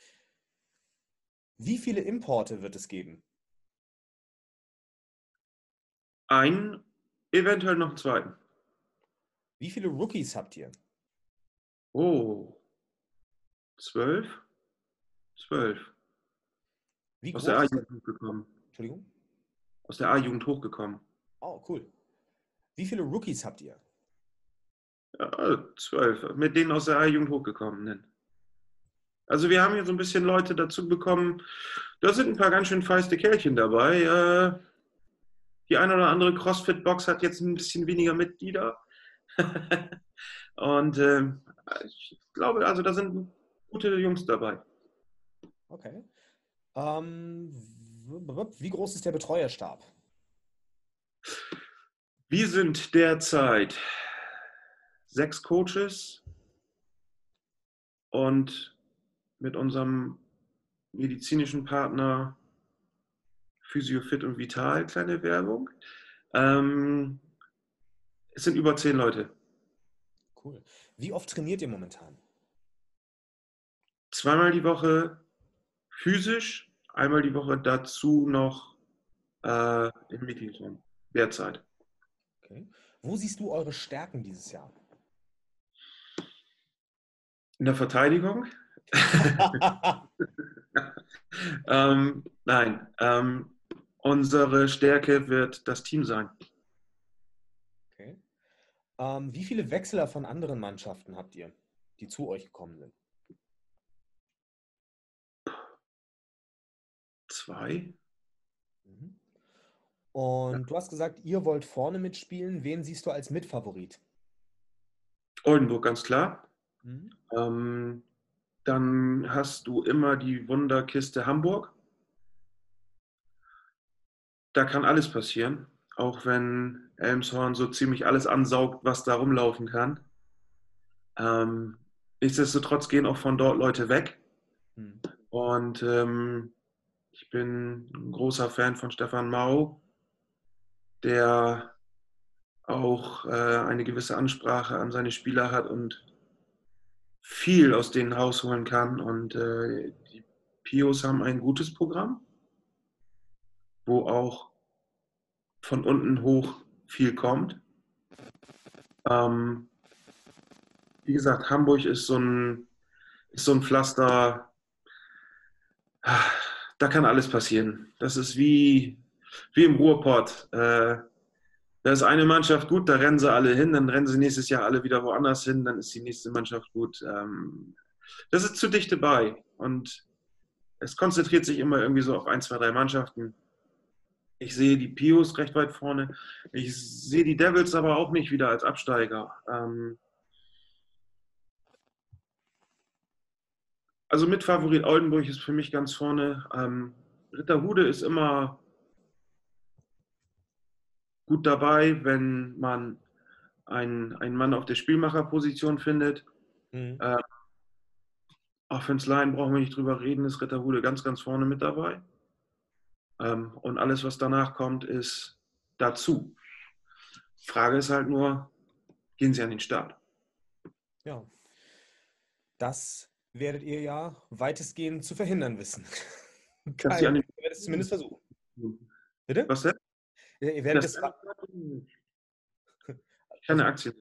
Wie 1.58 1.78
viele 1.78 2.02
Importe 2.02 2.62
wird 2.62 2.76
es 2.76 2.88
geben? 2.88 3.24
Ein 6.28 6.84
Eventuell 7.32 7.76
noch 7.76 7.90
einen 7.90 7.98
zweiten. 7.98 8.36
Wie 9.60 9.70
viele 9.70 9.88
Rookies 9.88 10.36
habt 10.36 10.58
ihr? 10.58 10.72
Oh, 11.92 12.60
zwölf? 13.78 14.28
Zwölf. 15.38 15.94
Wie 17.22 17.36
Aus 17.36 17.44
der 17.44 17.60
A-Jugend 17.60 17.90
hochgekommen. 17.92 18.46
Entschuldigung? 18.68 19.06
Aus 19.90 19.98
der 19.98 20.12
A-Jugend 20.12 20.46
hochgekommen. 20.46 21.00
Oh, 21.40 21.64
cool. 21.68 21.92
Wie 22.76 22.86
viele 22.86 23.02
Rookies 23.02 23.44
habt 23.44 23.60
ihr? 23.62 23.76
Ja, 25.18 25.66
zwölf. 25.78 26.36
Mit 26.36 26.56
denen 26.56 26.72
aus 26.72 26.86
der 26.86 27.00
A-Jugend 27.00 27.30
hochgekommenen. 27.30 28.06
Also 29.26 29.50
wir 29.50 29.64
haben 29.64 29.74
hier 29.74 29.86
so 29.86 29.92
ein 29.92 29.98
bisschen 29.98 30.26
Leute 30.26 30.54
dazu 30.54 30.88
bekommen. 30.88 31.42
Da 32.02 32.14
sind 32.14 32.30
ein 32.30 32.38
paar 32.38 32.52
ganz 32.52 32.68
schön 32.68 32.84
feiste 32.84 33.18
Kerlchen 33.18 33.56
dabei. 33.56 34.04
Äh, 34.04 34.60
die 35.70 35.78
eine 35.78 35.96
oder 35.96 36.10
andere 36.10 36.36
CrossFit-Box 36.36 37.08
hat 37.08 37.24
jetzt 37.24 37.42
ein 37.42 37.56
bisschen 37.56 37.88
weniger 37.88 38.14
Mitglieder. 38.14 38.78
Und 40.56 41.00
äh, 41.00 41.32
ich 41.84 42.20
glaube, 42.34 42.66
also 42.66 42.84
da 42.84 42.94
sind 42.94 43.32
gute 43.72 43.96
Jungs 43.96 44.24
dabei. 44.26 44.62
Okay. 45.68 46.04
Ähm, 46.76 47.54
wie 48.10 48.70
groß 48.70 48.96
ist 48.96 49.06
der 49.06 49.12
Betreuerstab? 49.12 49.84
Wir 52.28 52.48
sind 52.48 52.94
derzeit 52.94 53.78
sechs 55.08 55.42
Coaches 55.42 56.24
und 58.10 58.76
mit 59.40 59.56
unserem 59.56 60.20
medizinischen 60.92 61.66
Partner 61.66 62.38
Physio 63.62 64.02
Fit 64.02 64.24
und 64.24 64.38
Vital, 64.38 64.88
kleine 64.88 65.22
Werbung. 65.22 65.70
Ähm, 66.34 67.20
es 68.32 68.44
sind 68.44 68.56
über 68.56 68.76
zehn 68.76 68.98
Leute. 68.98 69.30
Cool. 70.44 70.64
Wie 70.98 71.14
oft 71.14 71.30
trainiert 71.30 71.62
ihr 71.62 71.68
momentan? 71.68 72.18
Zweimal 74.12 74.52
die 74.52 74.64
Woche 74.64 75.24
physisch, 75.90 76.69
einmal 76.94 77.22
die 77.22 77.34
Woche 77.34 77.58
dazu 77.58 78.28
noch 78.28 78.76
äh, 79.44 79.88
im 80.10 80.26
Meetingraum, 80.26 80.82
derzeit. 81.14 81.64
Okay. 82.42 82.68
Wo 83.02 83.16
siehst 83.16 83.40
du 83.40 83.52
eure 83.52 83.74
Stärken 83.74 84.24
dieses 84.24 84.52
Jahr? 84.52 84.72
In 87.58 87.66
der 87.66 87.76
Verteidigung. 87.76 88.46
ähm, 91.68 92.24
nein, 92.46 92.88
ähm, 93.00 93.52
Unsere 94.02 94.70
Stärke 94.70 95.28
wird 95.28 95.68
das 95.68 95.84
Team 95.84 96.06
sein. 96.06 96.30
Okay. 97.94 98.18
Ähm, 98.98 99.36
wie 99.36 99.44
viele 99.44 99.70
Wechseler 99.72 100.08
von 100.08 100.26
anderen 100.26 100.60
Mannschaften 100.60 101.18
habt 101.18 101.36
ihr, 101.36 101.52
die 102.00 102.08
zu 102.08 102.30
euch 102.30 102.46
gekommen 102.46 102.78
sind? 102.78 102.94
Zwei. 107.44 107.94
Mhm. 108.86 109.20
Und 110.12 110.54
ja. 110.54 110.60
du 110.60 110.76
hast 110.76 110.90
gesagt, 110.90 111.20
ihr 111.24 111.46
wollt 111.46 111.66
vorne 111.66 112.00
mitspielen. 112.00 112.64
Wen 112.64 112.84
siehst 112.84 113.06
du 113.06 113.12
als 113.12 113.30
Mitfavorit? 113.30 114.00
Oldenburg, 115.44 115.84
ganz 115.84 116.04
klar. 116.04 116.48
Mhm. 116.84 117.12
Ähm, 117.32 118.04
dann 118.64 119.34
hast 119.34 119.68
du 119.68 119.84
immer 119.84 120.18
die 120.18 120.48
Wunderkiste 120.48 121.26
Hamburg 121.26 121.74
da 124.54 124.66
kann 124.66 124.86
alles 124.86 125.12
passieren, 125.12 125.68
auch 125.96 126.26
wenn 126.26 126.90
Elmshorn 126.98 127.56
so 127.56 127.68
ziemlich 127.68 128.06
alles 128.06 128.28
ansaugt, 128.28 128.84
was 128.84 129.04
da 129.04 129.16
rumlaufen 129.16 129.68
kann. 129.68 130.00
Ähm, 131.18 131.78
nichtsdestotrotz 132.22 132.90
gehen 132.90 133.06
auch 133.06 133.18
von 133.18 133.38
dort 133.38 133.58
Leute 133.58 133.90
weg. 133.90 134.18
Hm. 134.76 135.00
Und 135.30 135.84
ähm, 135.84 136.54
ich 137.20 137.30
bin 137.30 137.90
ein 137.94 138.12
großer 138.12 138.50
Fan 138.50 138.76
von 138.76 138.92
Stefan 138.92 139.30
Mau, 139.30 139.82
der 141.04 141.76
auch 142.64 143.26
äh, 143.26 143.30
eine 143.30 143.84
gewisse 143.84 144.18
Ansprache 144.18 144.78
an 144.78 144.92
seine 144.92 145.12
Spieler 145.12 145.52
hat 145.52 145.68
und 145.68 146.06
viel 147.22 147.74
aus 147.74 147.92
denen 147.92 148.14
rausholen 148.14 148.64
kann. 148.64 149.00
Und 149.00 149.36
äh, 149.36 149.94
die 150.12 150.24
Pios 150.64 151.04
haben 151.04 151.24
ein 151.24 151.40
gutes 151.40 151.74
Programm 151.74 152.26
wo 153.90 154.08
auch 154.08 154.52
von 155.62 155.84
unten 155.84 156.22
hoch 156.22 156.62
viel 156.86 157.16
kommt. 157.16 157.60
Ähm, 159.10 159.68
wie 161.04 161.14
gesagt, 161.14 161.50
Hamburg 161.50 161.84
ist 161.84 162.06
so 162.06 162.18
ein, 162.18 162.68
ist 163.32 163.46
so 163.46 163.52
ein 163.52 163.64
Pflaster, 163.64 164.54
da 166.80 166.88
kann 166.88 167.06
alles 167.06 167.28
passieren. 167.28 167.94
Das 168.00 168.18
ist 168.18 168.36
wie, 168.38 168.98
wie 169.54 169.66
im 169.66 169.76
Ruhrpott. 169.76 170.48
Äh, 170.52 170.98
da 171.84 171.92
ist 171.92 172.04
eine 172.04 172.26
Mannschaft 172.26 172.68
gut, 172.68 172.90
da 172.90 172.96
rennen 172.96 173.20
sie 173.20 173.32
alle 173.32 173.54
hin, 173.54 173.74
dann 173.74 173.90
rennen 173.90 174.08
sie 174.08 174.18
nächstes 174.18 174.50
Jahr 174.50 174.64
alle 174.64 174.84
wieder 174.84 175.04
woanders 175.04 175.44
hin, 175.44 175.64
dann 175.64 175.78
ist 175.78 175.94
die 175.94 176.02
nächste 176.02 176.32
Mannschaft 176.32 176.72
gut. 176.74 177.02
Ähm, 177.04 177.76
das 178.32 178.44
ist 178.44 178.58
zu 178.58 178.68
dicht 178.68 178.92
dabei 178.92 179.44
und 179.58 180.06
es 180.80 180.96
konzentriert 180.96 181.46
sich 181.46 181.60
immer 181.60 181.82
irgendwie 181.82 182.02
so 182.02 182.18
auf 182.18 182.28
ein, 182.28 182.42
zwei, 182.42 182.58
drei 182.58 182.72
Mannschaften. 182.72 183.34
Ich 184.40 184.56
sehe 184.56 184.78
die 184.78 184.88
Pios 184.88 185.38
recht 185.38 185.54
weit 185.56 185.74
vorne. 185.74 186.16
Ich 186.54 186.76
sehe 186.76 187.26
die 187.26 187.36
Devils 187.36 187.76
aber 187.76 187.98
auch 187.98 188.12
nicht 188.12 188.32
wieder 188.32 188.50
als 188.50 188.64
Absteiger. 188.64 189.34
Ähm 189.52 189.98
also 194.10 194.28
mit 194.28 194.44
Favorit 194.44 194.84
Oldenburg 194.84 195.28
ist 195.28 195.40
für 195.40 195.54
mich 195.54 195.72
ganz 195.72 195.94
vorne. 195.94 196.46
Ähm 196.54 196.94
Ritterhude 197.32 197.88
ist 197.88 198.02
immer 198.02 198.60
gut 201.28 201.46
dabei, 201.46 202.04
wenn 202.04 202.60
man 202.60 203.00
einen, 203.66 204.16
einen 204.16 204.36
Mann 204.36 204.54
auf 204.54 204.66
der 204.66 204.76
Spielmacherposition 204.76 205.78
findet. 205.78 206.26
Mhm. 206.72 206.98
Ähm, 207.02 207.22
Offense 208.70 209.10
Line 209.10 209.34
brauchen 209.34 209.54
wir 209.54 209.60
nicht 209.60 209.76
drüber 209.76 210.02
reden, 210.02 210.26
ist 210.26 210.42
Ritterhude 210.42 210.82
ganz, 210.82 211.04
ganz 211.04 211.22
vorne 211.22 211.46
mit 211.46 211.62
dabei. 211.62 212.02
Ähm, 213.20 213.58
und 213.58 213.78
alles, 213.78 214.04
was 214.04 214.18
danach 214.18 214.56
kommt, 214.56 214.84
ist 214.84 215.40
dazu. 215.78 216.36
Frage 217.38 217.78
ist 217.78 217.90
halt 217.90 218.10
nur, 218.10 218.52
gehen 219.18 219.34
Sie 219.34 219.42
an 219.42 219.50
den 219.50 219.60
Start? 219.60 219.96
Ja, 221.04 221.24
das 222.58 223.09
werdet 223.40 223.64
ihr 223.64 223.82
ja 223.82 224.16
weitestgehend 224.30 225.04
zu 225.04 225.16
verhindern 225.16 225.58
wissen. 225.58 225.86
Kein, 226.78 227.16
ihr 227.16 227.24
werdet 227.38 227.52
es 227.52 227.64
zumindest 227.64 227.90
versuchen. 227.90 228.20
Bitte? 229.26 229.48
Was 229.48 229.64
denn? 229.64 229.74
Ihr 230.42 230.64
werdet 230.64 230.84
das, 230.84 230.94
das 230.94 231.04
keine 233.46 233.66
Aktien. 233.66 233.96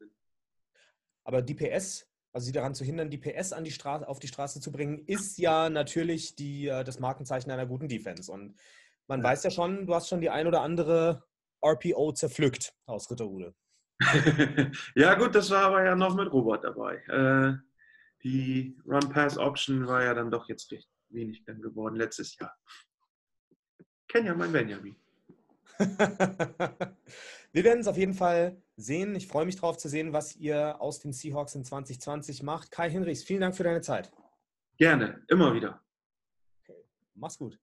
Aber 1.24 1.42
die 1.42 1.55
PS, 1.55 2.07
also 2.33 2.46
sie 2.46 2.53
daran 2.53 2.74
zu 2.74 2.85
hindern, 2.85 3.11
die 3.11 3.18
PS 3.18 3.53
an 3.53 3.64
die 3.64 3.70
Straße, 3.70 4.07
auf 4.07 4.18
die 4.18 4.29
Straße 4.29 4.61
zu 4.61 4.70
bringen, 4.72 5.05
ist 5.07 5.38
ja 5.38 5.68
natürlich 5.70 6.37
die, 6.37 6.68
äh, 6.68 6.85
das 6.85 7.01
Markenzeichen 7.01 7.51
einer 7.51 7.66
guten 7.66 7.88
Defense. 7.88 8.31
Und 8.31 8.59
man 9.07 9.22
weiß 9.22 9.44
ja 9.44 9.51
schon, 9.51 9.87
du 9.87 9.94
hast 9.94 10.09
schon 10.09 10.20
die 10.20 10.31
ein 10.31 10.46
oder 10.46 10.62
andere 10.62 11.24
RPO 11.64 12.12
zerpflückt 12.12 12.74
aus 12.87 13.11
Ritterhude. 13.11 13.55
ja, 14.94 15.14
gut, 15.14 15.35
das 15.35 15.51
war 15.51 15.64
aber 15.64 15.85
ja 15.85 15.96
noch 15.96 16.14
mit 16.14 16.33
Robert 16.33 16.62
dabei. 16.62 16.96
Äh, 17.09 17.67
die 18.22 18.76
Run-Pass-Option 18.87 19.87
war 19.87 20.04
ja 20.04 20.14
dann 20.14 20.31
doch 20.31 20.48
jetzt 20.48 20.70
recht 20.72 20.88
wenig 21.11 21.44
dann 21.44 21.61
geworden 21.61 21.96
letztes 21.96 22.37
Jahr. 22.38 22.57
Kenn 24.09 24.26
ja 24.26 24.35
mein 24.35 24.52
Benjamin. 24.52 24.96
Wir 27.52 27.64
werden 27.64 27.81
es 27.81 27.87
auf 27.87 27.96
jeden 27.96 28.14
Fall 28.14 28.61
sehen. 28.76 29.14
Ich 29.14 29.28
freue 29.28 29.46
mich 29.46 29.57
darauf 29.57 29.76
zu 29.76 29.88
sehen, 29.88 30.12
was 30.12 30.37
ihr 30.37 30.81
aus 30.81 31.00
den 31.00 31.12
Seahawks 31.12 31.54
in 31.54 31.64
2020 31.64 32.42
macht. 32.42 32.70
Kai 32.70 32.90
Hinrichs, 32.90 33.22
vielen 33.22 33.40
Dank 33.40 33.57
für 33.57 33.64
deine 33.64 33.81
Zeit. 33.81 34.11
Gerne, 34.76 35.22
immer 35.28 35.54
wieder. 35.54 35.81
Okay. 36.62 36.85
Mach's 37.14 37.38
gut. 37.38 37.59